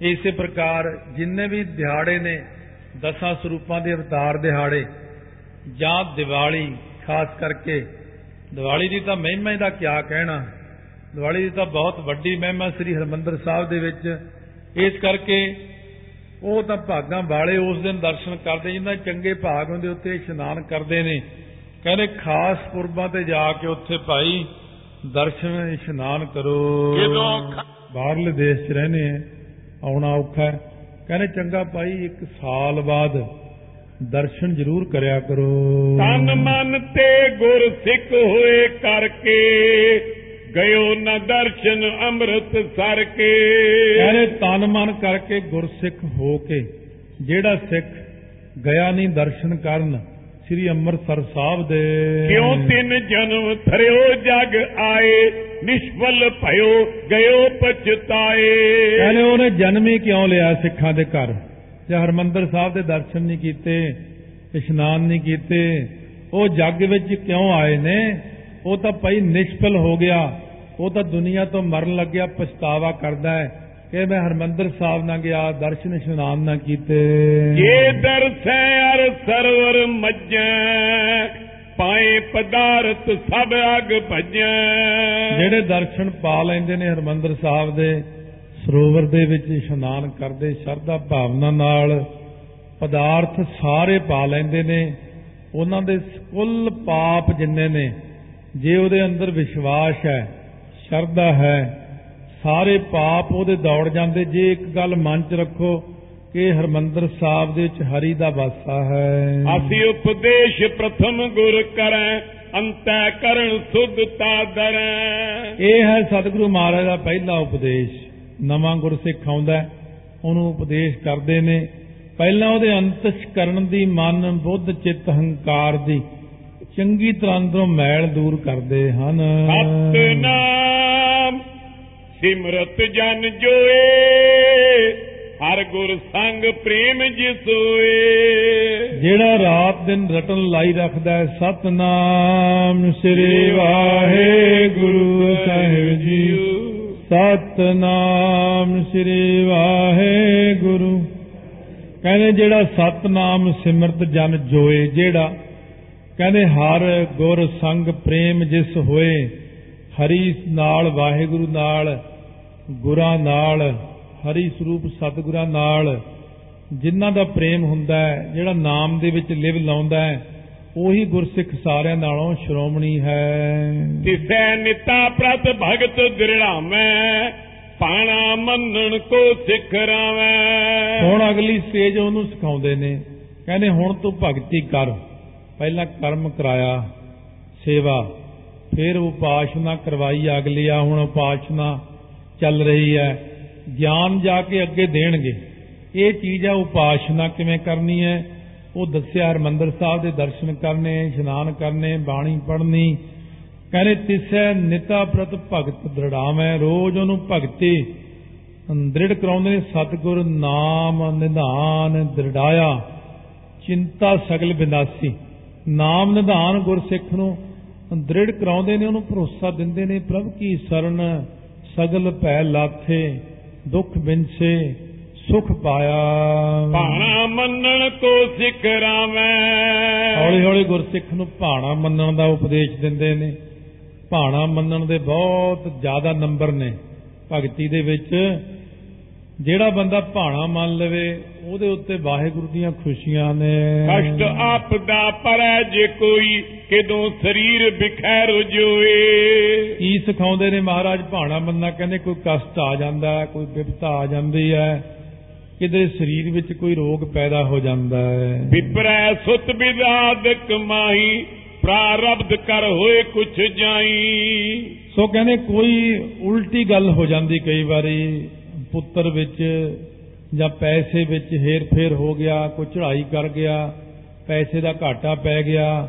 ਇਸੇ 0.00 0.30
ਪ੍ਰਕਾਰ 0.30 0.84
ਜਿੰਨੇ 1.16 1.46
ਵੀ 1.48 1.64
ਦਿਹਾੜੇ 1.64 2.18
ਨੇ 2.18 2.44
ਦਸਾਂ 3.00 3.34
ਸਰੂਪਾਂ 3.34 3.80
ਦੇ 3.80 3.94
ਅਵਤਾਰ 3.94 4.36
ਦਿਹਾੜੇ 4.38 4.84
ਜਾਂ 5.76 6.16
ਦੀਵਾਲੀ 6.16 6.76
ਖਾਸ 7.06 7.28
ਕਰਕੇ 7.40 7.86
ਦੀਵਾਲੀ 8.54 8.88
ਦੀ 8.88 9.00
ਤਾਂ 9.00 9.16
ਮਹਿਮਾ 9.16 9.52
ਦਾ 9.52 9.70
ਕਿਆ 9.70 10.02
ਕਹਿਣਾ। 10.02 10.46
ਦੀਵਾਲੀ 11.14 11.42
ਦੀ 11.42 11.50
ਤਾਂ 11.50 11.66
ਬਹੁਤ 11.66 12.00
ਵੱਡੀ 12.00 12.36
ਮਹਿਮਾ 12.36 12.70
ਸ੍ਰੀ 12.70 12.94
ਹਰਮੰਦਰ 12.94 13.36
ਸਾਹਿਬ 13.36 13.68
ਦੇ 13.68 13.78
ਵਿੱਚ। 13.78 14.18
ਇਸ 14.76 14.92
ਕਰਕੇ 14.92 15.56
ਉਹ 16.42 16.62
ਤਾਂ 16.62 16.76
ਭਾਗਾਂ 16.76 17.22
ਵਾਲੇ 17.22 17.56
ਉਸ 17.56 17.82
ਦਿਨ 17.82 17.98
ਦਰਸ਼ਨ 18.00 18.36
ਕਰਦੇ 18.36 18.72
ਜਿਨ੍ਹਾਂ 18.72 18.96
ਦੇ 18.96 19.12
ਚੰਗੇ 19.12 19.34
ਭਾਗ 19.34 19.70
ਹੁੰਦੇ 19.70 19.88
ਉੱਤੇ 19.88 20.14
ਇਸ਼ਨਾਨ 20.14 20.62
ਕਰਦੇ 20.62 21.02
ਨੇ। 21.02 21.20
ਕਹਿੰਦੇ 21.84 22.06
ਖਾਸ 22.06 22.58
ਪੁਰਬਾਂ 22.72 23.08
ਤੇ 23.08 23.24
ਜਾ 23.24 23.52
ਕੇ 23.52 23.66
ਉੱਥੇ 23.66 23.98
ਭਾਈ 23.98 24.46
ਦਰਸ਼ਨ 25.12 25.68
ਇਸ਼ਨਾਨ 25.72 26.26
ਕਰੋ। 26.26 26.58
ਬਾਹਰਲੇ 27.94 28.32
ਦੇਸ਼ 28.32 28.60
'ਚ 28.60 28.72
ਰਹਨੇ 28.72 29.10
ਆ। 29.10 29.37
ਆਉਣਾ 29.84 30.08
ਔਖਾ 30.14 30.50
ਕਹਿੰਦੇ 31.08 31.26
ਚੰਗਾ 31.26 31.64
ਭਾਈ 31.64 32.04
ਇੱਕ 32.04 32.24
ਸਾਲ 32.40 32.80
ਬਾਅਦ 32.80 33.26
ਦਰਸ਼ਨ 34.02 34.54
ਜ਼ਰੂਰ 34.54 34.84
ਕਰਿਆ 34.84 35.20
ਕਰੋ। 35.20 35.96
ਤਨ 35.98 36.34
ਮਨ 36.34 36.78
ਤੇ 36.94 37.36
ਗੁਰ 37.36 37.68
ਸਿੱਖ 37.84 38.12
ਹੋਏ 38.12 38.68
ਕਰਕੇ 38.68 39.38
ਗਇਓ 40.56 40.94
ਨ 40.94 41.18
ਦਰਸ਼ਨ 41.18 41.84
ਅੰਮ੍ਰਿਤ 42.08 42.52
ਸਰ 42.76 43.04
ਕੇ। 43.04 43.32
ਕਹਿੰਦੇ 43.94 44.26
ਤਨ 44.26 44.66
ਮਨ 44.66 44.92
ਕਰਕੇ 44.92 45.40
ਗੁਰਸਿੱਖ 45.40 46.04
ਹੋ 46.18 46.38
ਕੇ 46.38 46.60
ਜਿਹੜਾ 47.22 47.56
ਸਿੱਖ 47.56 47.86
ਗਿਆ 48.64 48.90
ਨਹੀਂ 48.90 49.08
ਦਰਸ਼ਨ 49.08 49.56
ਕਰਨ 49.56 50.00
ਸ੍ਰੀ 50.48 50.68
ਅੰਮ੍ਰਿਤਸਰ 50.68 51.22
ਸਾਹਿਬ 51.22 51.68
ਦੇ। 51.68 52.26
ਕਿਉਂ 52.28 52.56
ਤਿੰਨ 52.56 53.06
ਜਨਮ 53.06 53.54
ਥਰਿਓ 53.54 54.14
ਜਗ 54.14 54.56
ਆਏ 54.78 55.30
ਨਿਸ਼ਫਲ 55.64 56.30
ਭਇਓ 56.30 56.92
ਗਇਓ 57.10 57.48
ਪਛਤਾਏ? 57.48 58.96
ਕਹਿੰਦੇ 58.98 59.22
ਉਹਨੇ 59.22 59.50
ਜਨਮ 59.50 59.86
ਹੀ 59.86 59.98
ਕਿਉਂ 59.98 60.28
ਲਿਆ 60.28 60.54
ਸਿੱਖਾਂ 60.54 60.92
ਦੇ 60.92 61.04
ਘਰ? 61.04 61.34
ਜੇ 61.88 61.94
ਹਰਮੰਦਰ 61.94 62.46
ਸਾਹਿਬ 62.46 62.74
ਦੇ 62.74 62.82
ਦਰਸ਼ਨ 62.82 63.22
ਨਹੀਂ 63.22 63.38
ਕੀਤੇ 63.38 63.94
ਇਸ਼ਨਾਨ 64.54 65.00
ਨਹੀਂ 65.00 65.20
ਕੀਤੇ 65.20 65.88
ਉਹ 66.32 66.48
ਜੱਗ 66.48 66.82
ਵਿੱਚ 66.82 67.14
ਕਿਉਂ 67.14 67.52
ਆਏ 67.52 67.76
ਨੇ? 67.76 68.20
ਉਹ 68.66 68.78
ਤਾਂ 68.78 68.92
ਭਾਈ 68.92 69.20
ਨਿਸ਼ਫਲ 69.20 69.76
ਹੋ 69.76 69.96
ਗਿਆ 69.96 70.40
ਉਹ 70.80 70.90
ਤਾਂ 70.90 71.04
ਦੁਨੀਆ 71.04 71.44
ਤੋਂ 71.44 71.62
ਮਰਨ 71.62 71.94
ਲੱਗਿਆ 71.94 72.26
ਪਛਤਾਵਾ 72.26 72.92
ਕਰਦਾ 72.92 73.30
ਹੈ। 73.30 73.67
ਕਿ 73.92 74.04
ਮੈਂ 74.04 74.20
ਹਰਮੰਦਰ 74.26 74.70
ਸਾਹਿਬ 74.78 75.04
ਨਾ 75.04 75.16
ਗਿਆ 75.18 75.52
ਦਰਸ਼ਨ 75.52 75.94
ਇਸ਼ਨਾਨ 75.94 76.38
ਨਾ 76.38 76.56
ਕੀਤੇ। 76.56 76.96
ਜੇ 77.54 77.92
ਦਰਸੈ 77.92 78.80
ਅਰ 78.80 79.10
ਸਰਵਰ 79.26 79.86
ਮੱਜੈ 79.86 80.48
ਪਾਏ 81.78 82.18
ਪਦਾਰਥ 82.20 83.10
ਸਭ 83.10 83.54
ਅਗ 83.78 83.92
ਭਜੈ। 84.12 84.52
ਜਿਹੜੇ 85.38 85.60
ਦਰਸ਼ਨ 85.60 86.10
ਪਾ 86.10 86.42
ਲੈਂਦੇ 86.42 86.76
ਨੇ 86.76 86.88
ਹਰਮੰਦਰ 86.88 87.34
ਸਾਹਿਬ 87.34 87.74
ਦੇ 87.76 88.02
ਸਰੋਵਰ 88.66 89.06
ਦੇ 89.06 89.24
ਵਿੱਚ 89.24 89.48
ਇਸ਼ਨਾਨ 89.48 90.10
ਕਰਦੇ 90.10 90.54
ਸ਼ਰਧਾ 90.54 90.96
ਭਾਵਨਾ 90.96 91.50
ਨਾਲ 91.50 92.04
ਪਦਾਰਥ 92.80 93.40
ਸਾਰੇ 93.40 93.98
ਪਾ 93.98 94.26
ਲੈਂਦੇ 94.26 94.62
ਨੇ। 94.62 94.94
ਉਹਨਾਂ 95.54 95.82
ਦੇ 95.82 95.98
ਕੁੱਲ 96.32 96.70
ਪਾਪ 96.86 97.38
ਜਿੰਨੇ 97.38 97.68
ਨੇ 97.68 97.92
ਜੇ 98.56 98.76
ਉਹਦੇ 98.76 99.04
ਅੰਦਰ 99.04 99.30
ਵਿਸ਼ਵਾਸ 99.30 100.06
ਹੈ 100.06 100.28
ਸ਼ਰਧਾ 100.88 101.32
ਹੈ 101.32 101.84
ਸਾਰੇ 102.42 102.78
ਪਾਪ 102.78 103.32
ਉਹਦੇ 103.32 103.56
ਦੌੜ 103.56 103.88
ਜਾਂਦੇ। 103.88 104.24
ਜੇ 104.24 104.52
ਇੱਕ 104.52 104.62
ਗੱਲ 104.64 104.96
ਮਨ 104.96 105.22
'ਚ 105.22 105.34
ਰੱਖੋ 105.34 105.76
ਕਿ 106.32 106.52
ਹਰਮੰਦਰ 106.52 107.08
ਸਾਹਿਬ 107.20 107.54
ਦੇ 107.54 107.62
ਵਿੱਚ 107.62 107.82
ਹਰੀ 107.82 108.14
ਦਾ 108.14 108.30
ਵਾਸਾ 108.30 108.82
ਹੈ। 108.84 109.44
ਅਸੀਂ 109.56 109.84
ਉਪਦੇਸ਼ 109.84 110.62
ਪ੍ਰਥਮ 110.72 111.28
ਗੁਰ 111.28 111.62
ਕਰੈ 111.62 112.18
ਅੰਤੈ 112.54 113.10
ਕਰਨ 113.10 113.58
ਸੁਧਤਾ 113.72 114.44
ਦਰੈ 114.44 115.54
ਇਹ 115.60 115.82
ਹੈ 115.82 116.02
ਸਤਿਗੁਰੂ 116.02 116.48
ਮਹਾਰਾਜ 116.48 116.84
ਦਾ 116.84 116.96
ਪਹਿਲਾ 116.96 117.38
ਉਪਦੇਸ਼। 117.38 117.90
ਨਵਾਂ 118.42 118.76
ਗੁਰਸਿੱਖ 118.76 119.28
ਆਉਂਦਾ 119.28 119.64
ਉਹਨੂੰ 120.24 120.48
ਉਪਦੇਸ਼ 120.48 120.96
ਕਰਦੇ 120.96 121.40
ਨੇ। 121.40 121.68
ਪਹਿਲਾਂ 122.18 122.48
ਉਹਦੇ 122.48 122.78
ਅੰਤਿਸ਼ 122.78 123.26
ਕਰਨ 123.26 123.66
ਦੀ 123.66 123.84
ਮਨ 123.86 124.30
ਬੁੱਧ 124.42 124.70
ਚਿੱਤ 124.72 125.08
ਹੰਕਾਰ 125.08 125.76
ਦੀ 125.76 126.00
ਚੰਗੀ 126.76 127.12
ਤਰ੍ਹਾਂ 127.12 127.36
ਅੰਦਰੋਂ 127.36 127.66
ਮੈਲ 127.66 128.06
ਦੂਰ 128.06 128.36
ਕਰਦੇ 128.36 128.92
ਹਨ। 128.92 129.20
ਸਤਨਾਮ 129.50 130.87
ਸਿਮਰਤ 132.20 132.82
ਜਨ 132.82 133.30
ਜੋਏ, 133.38 134.92
ਹਰ 135.42 135.64
ਗੁਰ 135.64 135.96
ਸੰਗ 136.12 136.44
ਪ੍ਰੇਮ 136.64 137.04
ਜਿਸੋਏ 137.04 138.88
ਜਿਹੜਾ 138.88 139.38
ਰਾਤ 139.38 139.86
ਦਿਨ 139.86 140.08
ਰਟਨ 140.08 140.48
ਲਾਈ 140.50 140.72
ਰੱਖਦਾ 140.72 141.12
ਹੈ, 141.12 141.26
ਸਤਨਾਮ 141.26 142.92
ਸ੍ਰੀ 142.92 143.50
ਵਾਹਿਗੁਰੂ 143.50 145.36
ਸਾਹਿਬ 145.46 146.00
ਜੀ। 146.00 146.38
ਸਤਨਾਮ 147.06 148.84
ਸ੍ਰੀ 148.84 149.44
ਵਾਹਿਗੁਰੂ। 149.44 151.04
ਕਹਿੰਦੇ 152.02 152.32
ਜਿਹੜਾ 152.32 152.64
ਸਤਨਾਮ 152.64 153.52
ਸਿਮਰਤ 153.52 154.04
ਜਨ 154.04 154.48
ਜੋਏ, 154.50 154.86
ਜਿਹੜਾ 154.86 155.34
ਕਹਿੰਦੇ 156.18 156.46
ਹਰ 156.46 157.06
ਗੁਰ 157.16 157.46
ਸੰਗ 157.60 157.86
ਪ੍ਰੇਮ 157.86 158.44
ਜਿਸ 158.44 158.76
ਹੋਏ 158.76 159.28
ਹਰੀ 159.98 160.34
ਨਾਲ 160.48 160.88
ਵਾਹਿਗੁਰੂ 160.88 161.46
ਨਾਲ 161.46 161.98
ਗੁਰਾਂ 162.80 163.18
ਨਾਲ 163.18 163.62
ਹਰੀ 164.26 164.48
ਸਰੂਪ 164.48 164.86
ਸਤਿਗੁਰਾਂ 164.86 165.46
ਨਾਲ 165.46 166.00
ਜਿਨ੍ਹਾਂ 166.72 167.12
ਦਾ 167.12 167.24
ਪ੍ਰੇਮ 167.24 167.64
ਹੁੰਦਾ 167.64 167.98
ਹੈ 167.98 168.28
ਜਿਹੜਾ 168.34 168.52
ਨਾਮ 168.52 168.98
ਦੇ 168.98 169.10
ਵਿੱਚ 169.10 169.32
ਲਿਵ 169.32 169.56
ਲਾਉਂਦਾ 169.56 170.00
ਹੈ 170.00 170.20
ਉਹੀ 170.76 171.04
ਗੁਰਸਿੱਖ 171.04 171.54
ਸਾਰਿਆਂ 171.64 171.96
ਨਾਲੋਂ 171.96 172.34
ਸ਼੍ਰੋਮਣੀ 172.34 172.98
ਹੈ। 173.00 173.72
ਤਿਸੈ 174.04 174.56
ਨਿਤਾ 174.56 175.08
ਪ੍ਰਤ 175.08 175.48
ਭਗਤ 175.62 176.00
ਦ੍ਰਿੜਾਮੈ 176.18 177.30
ਪਾਣਾ 177.78 178.34
ਮੰਨਣ 178.34 178.98
ਕੋ 178.98 179.22
ਸਿੱਖ 179.46 179.74
ਰਾਵੈ 179.74 181.02
ਹੁਣ 181.02 181.30
ਅਗਲੀ 181.30 181.58
ਸਟੇਜ 181.58 181.98
ਉਹਨੂੰ 181.98 182.24
ਸਿਖਾਉਂਦੇ 182.26 182.74
ਨੇ 182.74 183.00
ਕਹਿੰਦੇ 183.46 183.68
ਹੁਣ 183.68 183.94
ਤੂੰ 183.94 184.12
ਭਗਤੀ 184.22 184.60
ਕਰ 184.60 184.92
ਪਹਿਲਾਂ 185.58 185.86
ਕਰਮ 186.00 186.28
ਕਰਾਇਆ 186.28 186.82
ਸੇਵਾ 187.64 187.98
ਫਿਰ 188.76 188.96
ਉਪਾਸ਼ਨਾ 188.96 189.76
ਕਰਵਾਈ 189.76 190.28
ਅਗਲੀ 190.38 190.68
ਆ, 190.68 190.80
ਹੁਣ 190.80 190.98
ਉਪਾਸ਼ਨਾ 190.98 191.80
ਚੱਲ 192.40 192.62
ਰਹੀ 192.62 192.96
ਹੈ। 192.96 193.30
ਗਿਆਨ 193.78 194.20
ਜਾ 194.20 194.42
ਕੇ 194.42 194.62
ਅੱਗੇ 194.62 194.86
ਦੇਣਗੇ। 194.86 195.32
ਇਹ 195.94 196.12
ਚੀਜ਼ 196.12 196.46
ਆ, 196.46 196.52
ਉਪਾਸ਼ਨਾ 196.52 197.28
ਕਿਵੇਂ 197.28 197.58
ਕਰਨੀ 197.58 198.04
ਹੈ? 198.04 198.26
ਉਹ 198.76 198.86
ਦੱਸਿਆ 198.86 199.32
ਹਰਮੰਦਰ 199.32 199.70
ਸਾਹਿਬ 199.70 200.02
ਦੇ 200.02 200.10
ਦਰਸ਼ਨ 200.10 200.54
ਕਰਨੇ, 200.54 201.06
ਇਸ਼ਨਾਨ 201.06 201.52
ਕਰਨੇ, 201.52 201.98
ਬਾਣੀ 201.98 202.40
ਪੜ੍ਹਨੀ। 202.48 202.96
ਕਹਿੰਦੇ, 203.72 203.94
ਤਿਸੈ 203.94 204.54
ਨਿਤਾ 204.54 205.04
ਪ੍ਰਤ 205.04 205.34
ਭਗਤ 205.52 205.86
ਦ੍ਰਿੜਾਵੇਂ 205.86 206.58
ਰੋਜ਼ 206.58 206.98
ਉਹਨੂੰ 206.98 207.26
ਭਗਤੀ। 207.30 207.82
ਦ੍ਰਿੜ 208.88 209.12
ਕਰਾਉਂਦੇ 209.12 209.50
ਨੇ, 209.50 209.60
ਸਤਿਗੁਰ 209.60 210.24
ਨਾਮ 210.24 211.18
ਨਿਧਾਨ 211.18 212.06
ਦ੍ਰਿੜਾਇਆ। 212.06 212.80
ਚਿੰਤਾ 213.66 214.16
ਸਗਲ 214.16 214.52
ਬਿਨਾਸੀ। 214.52 215.14
ਨਾਮ 215.68 216.14
ਨਿਧਾਨ 216.14 216.58
ਗੁਰਸਿੱਖ 216.58 217.14
ਨੂੰ 217.14 217.38
ਦ੍ਰਿੜ 217.96 218.30
ਕਰਾਉਂਦੇ 218.30 218.76
ਨੇ 218.76 218.86
ਉਹਨੂੰ 218.86 219.02
ਭਰੋਸਾ 219.02 219.50
ਦਿੰਦੇ 219.50 219.84
ਨੇ 219.84 219.98
ਪ੍ਰਭ 219.98 220.30
ਕੀ 220.30 220.56
ਸਰਨ 220.56 221.24
ਸਗਲ 221.76 222.10
ਭੈ 222.10 222.42
ਲਾਥੇ 222.42 223.20
ਦੁੱਖ 223.68 223.98
ਬਿਨਸੇ 223.98 224.74
ਸੁਖ 225.28 225.52
ਪਾਇਆ। 225.52 225.96
ਭਾਣਾ 226.72 227.26
ਮੰਨਣ 227.26 227.90
ਕੋ 227.90 228.26
ਸਿੱਖ 228.38 228.64
ਰਾਵੇਂ 228.64 230.16
ਹੌਲੀ 230.16 230.44
ਹੌਲੀ 230.44 230.64
ਗੁਰਸਿੱਖ 230.64 231.04
ਨੂੰ 231.14 231.26
ਭਾਣਾ 231.38 231.74
ਮੰਨਣ 231.74 232.12
ਦਾ 232.12 232.24
ਉਪਦੇਸ਼ 232.24 232.80
ਦਿੰਦੇ 232.80 233.14
ਨੇ। 233.14 233.36
ਭਾਣਾ 234.10 234.46
ਮੰਨਣ 234.46 234.86
ਦੇ 234.86 234.98
ਬਹੁਤ 234.98 235.80
ਜ਼ਿਆਦਾ 235.80 236.12
ਨੰਬਰ 236.12 236.52
ਨੇ। 236.52 236.72
ਭਗਤੀ 237.32 237.68
ਦੇ 237.68 237.80
ਵਿੱਚ 237.80 238.38
ਜਿਹੜਾ 239.40 239.70
ਬੰਦਾ 239.70 240.00
ਭਾਣਾ 240.00 240.46
ਮੰਨ 240.46 240.76
ਲਵੇ 240.76 241.20
ਉਹਦੇ 241.44 241.68
ਉੱਤੇ 241.68 241.96
ਵਾਹਿਗੁਰੂ 241.96 242.46
ਦੀਆਂ 242.46 242.72
ਖੁਸ਼ੀਆਂ 242.72 243.34
ਨੇ। 243.34 243.86
ਕਸ਼ਟ 243.88 244.22
ਆਪਦਾ 244.22 245.10
ਪਰੈ 245.10 245.62
ਜੇ 245.62 245.86
ਕੋਈ 245.86 246.42
ਕਿਦੋਂ 246.70 247.10
ਸਰੀਰ 247.22 247.70
ਬਿਖੈਰ 247.70 248.42
ਜੋਏ 248.42 248.96
ਕੀ 249.78 249.98
ਸਿਖਾਉਂਦੇ 250.06 250.50
ਨੇ 250.50 250.60
ਮਹਾਰਾਜ? 250.60 251.00
ਭਾਣਾ 251.02 251.38
ਮੰਨਣਾ 251.38 251.70
ਕਹਿੰਦੇ 251.70 251.98
ਕੋਈ 251.98 252.14
ਕਸ਼ਟ 252.14 252.58
ਆ 252.58 252.76
ਜਾਂਦਾ 252.76 253.20
ਹੈ 253.20 253.24
ਕੋਈ 253.24 253.46
ਵਿਪਤਾ 253.46 253.88
ਆ 253.88 254.06
ਜਾਂਦੀ 254.06 254.52
ਹੈ। 254.52 254.96
ਕਿਤੇ 255.58 255.88
ਸਰੀਰ 255.88 256.30
ਵਿੱਚ 256.30 256.52
ਕੋਈ 256.52 256.74
ਰੋਗ 256.74 257.00
ਪੈਦਾ 257.00 257.44
ਹੋ 257.44 257.60
ਜਾਂਦਾ 257.60 257.98
ਹੈ। 257.98 258.48
ਵਿਪਰੈ 258.50 259.14
ਸੁਤ 259.14 259.56
ਵਿਦਾਦ 259.56 260.28
ਕਮਾਈ 260.48 261.26
ਪ੍ਰਾਰਬਧ 261.62 262.34
ਕਰ 262.34 262.68
ਹੋਏ 262.68 263.02
ਕੁਛ 263.02 263.40
ਜਾਈ। 263.56 264.62
ਸੋ 264.96 265.06
ਕਹਿੰਦੇ 265.06 265.36
ਕੋਈ 265.36 266.00
ਉਲਟੀ 266.20 266.70
ਗੱਲ 266.70 266.90
ਹੋ 266.90 267.06
ਜਾਂਦੀ 267.06 267.38
ਕਈ 267.38 267.62
ਵਾਰੀ। 267.62 268.28
ਪੁੱਤਰ 268.72 269.10
ਵਿੱਚ 269.10 269.42
ਜਾਂ 270.34 270.48
ਪੈਸੇ 270.48 271.04
ਵਿੱਚ 271.04 271.28
ਹੇਰ-ਫੇਰ 271.32 271.92
ਹੋ 271.92 272.14
ਗਿਆ 272.14 272.48
ਕੋਈ 272.48 272.66
ਚੜ੍ਹਾਈ 272.66 273.04
ਕਰ 273.12 273.28
ਗਿਆ 273.28 273.74
ਪੈਸੇ 274.26 274.60
ਦਾ 274.60 274.74
ਘਾਟਾ 274.82 275.14
ਪੈ 275.14 275.42
ਗਿਆ 275.42 275.88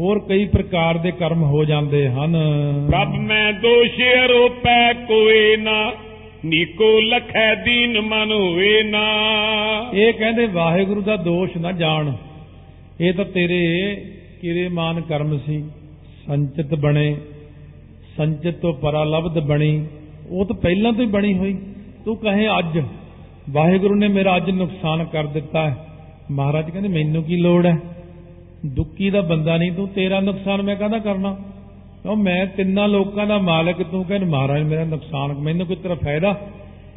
ਹੋਰ 0.00 0.18
ਕਈ 0.18 0.44
ਪ੍ਰਕਾਰ 0.44 0.98
ਦੇ 0.98 1.10
ਕਰਮ 1.10 1.42
ਹੋ 1.42 1.64
ਜਾਂਦੇ 1.64 2.08
ਹਨ। 2.08 2.36
ਪ੍ਰਭ 2.90 3.08
ਮੈਂ 3.08 3.52
ਦੋਸ਼ 3.52 4.24
ਅਰੋਪੈ 4.24 4.92
ਕੋਏ 4.92 5.56
ਨਾ 5.56 5.92
ਨੀਕੋ 6.44 7.00
ਲਖੈ 7.00 7.54
ਦੀਨ 7.54 8.00
ਮਨ 8.00 8.32
ਹੋਏ 8.32 8.82
ਨਾ। 8.82 9.06
ਇਹ 9.94 10.12
ਕਹਿੰਦੇ 10.12 10.46
ਵਾਹਿਗੁਰੂ 10.46 11.02
ਦਾ 11.02 11.16
ਦੋਸ਼ 11.16 11.56
ਨਾ 11.56 11.72
ਜਾਣ। 11.72 12.12
ਇਹ 13.00 13.12
ਤਾਂ 13.12 13.24
ਤੇਰੇ 13.24 13.96
ਕਿਰੇ 14.40 14.68
ਮਾਨ 14.68 15.00
ਕਰਮ 15.00 15.38
ਸੀ। 15.38 15.64
ਸੰਚਿਤ 16.26 16.74
ਬਣੇ 16.74 17.16
ਸੰਚਿਤ 18.16 18.54
ਤੋਂ 18.54 18.74
ਪਰਾਲਬਧ 18.74 19.38
ਬਣੀ। 19.38 19.86
ਉਹ 20.30 20.46
ਤਾਂ 20.46 20.56
ਪਹਿਲਾਂ 20.56 20.92
ਤੋਂ 20.92 21.04
ਹੀ 21.04 21.08
ਬਣੀ 21.08 21.38
ਹੋਈ। 21.38 21.58
ਤੂੰ 22.04 22.16
ਕਹੇ 22.16 22.58
ਅੱਜ। 22.58 22.82
ਵਾਹਿਗੁਰੂ 23.50 23.94
ਨੇ 23.94 24.08
ਮੇਰਾ 24.08 24.36
ਅੱਜ 24.36 24.50
ਨੁਕਸਾਨ 24.50 25.04
ਕਰ 25.04 25.26
ਦਿੱਤਾ 25.26 25.70
ਹੈ। 25.70 25.86
ਮਹਾਰਾਜ 26.30 26.70
ਕਹਿੰਦੇ, 26.70 26.88
ਮੈਨੂੰ 26.88 27.24
ਕੀ 27.24 27.36
ਲੋੜ 27.36 27.66
ਹੈ? 27.66 27.78
ਦੁੱਕੀ 28.66 29.10
ਦਾ 29.10 29.20
ਬੰਦਾ 29.20 29.56
ਨਹੀਂ 29.56 29.72
ਤੂੰ, 29.72 29.88
ਤੇਰਾ 29.88 30.20
ਨੁਕਸਾਨ 30.20 30.62
ਮੈਂ 30.62 30.76
ਕਹਦਾ 30.76 30.98
ਕਰਨਾ? 30.98 31.36
ਉਹ 32.06 32.16
ਮੈਂ 32.16 32.46
ਤਿੰਨਾਂ 32.46 32.88
ਲੋਕਾਂ 32.88 33.26
ਦਾ 33.26 33.38
ਮਾਲਕ, 33.38 33.82
ਤੂੰ 33.82 34.04
ਕਹਿੰਦਾ 34.04 34.26
ਮਹਾਰਾਜ, 34.26 34.62
ਮੇਰਾ 34.62 34.84
ਨੁਕਸਾਨ, 34.84 35.32
ਮੈਨੂੰ 35.32 35.66
ਕੋਈ 35.66 35.76
ਤੇਰਾ 35.76 35.94
ਫਾਇਦਾ? 35.94 36.40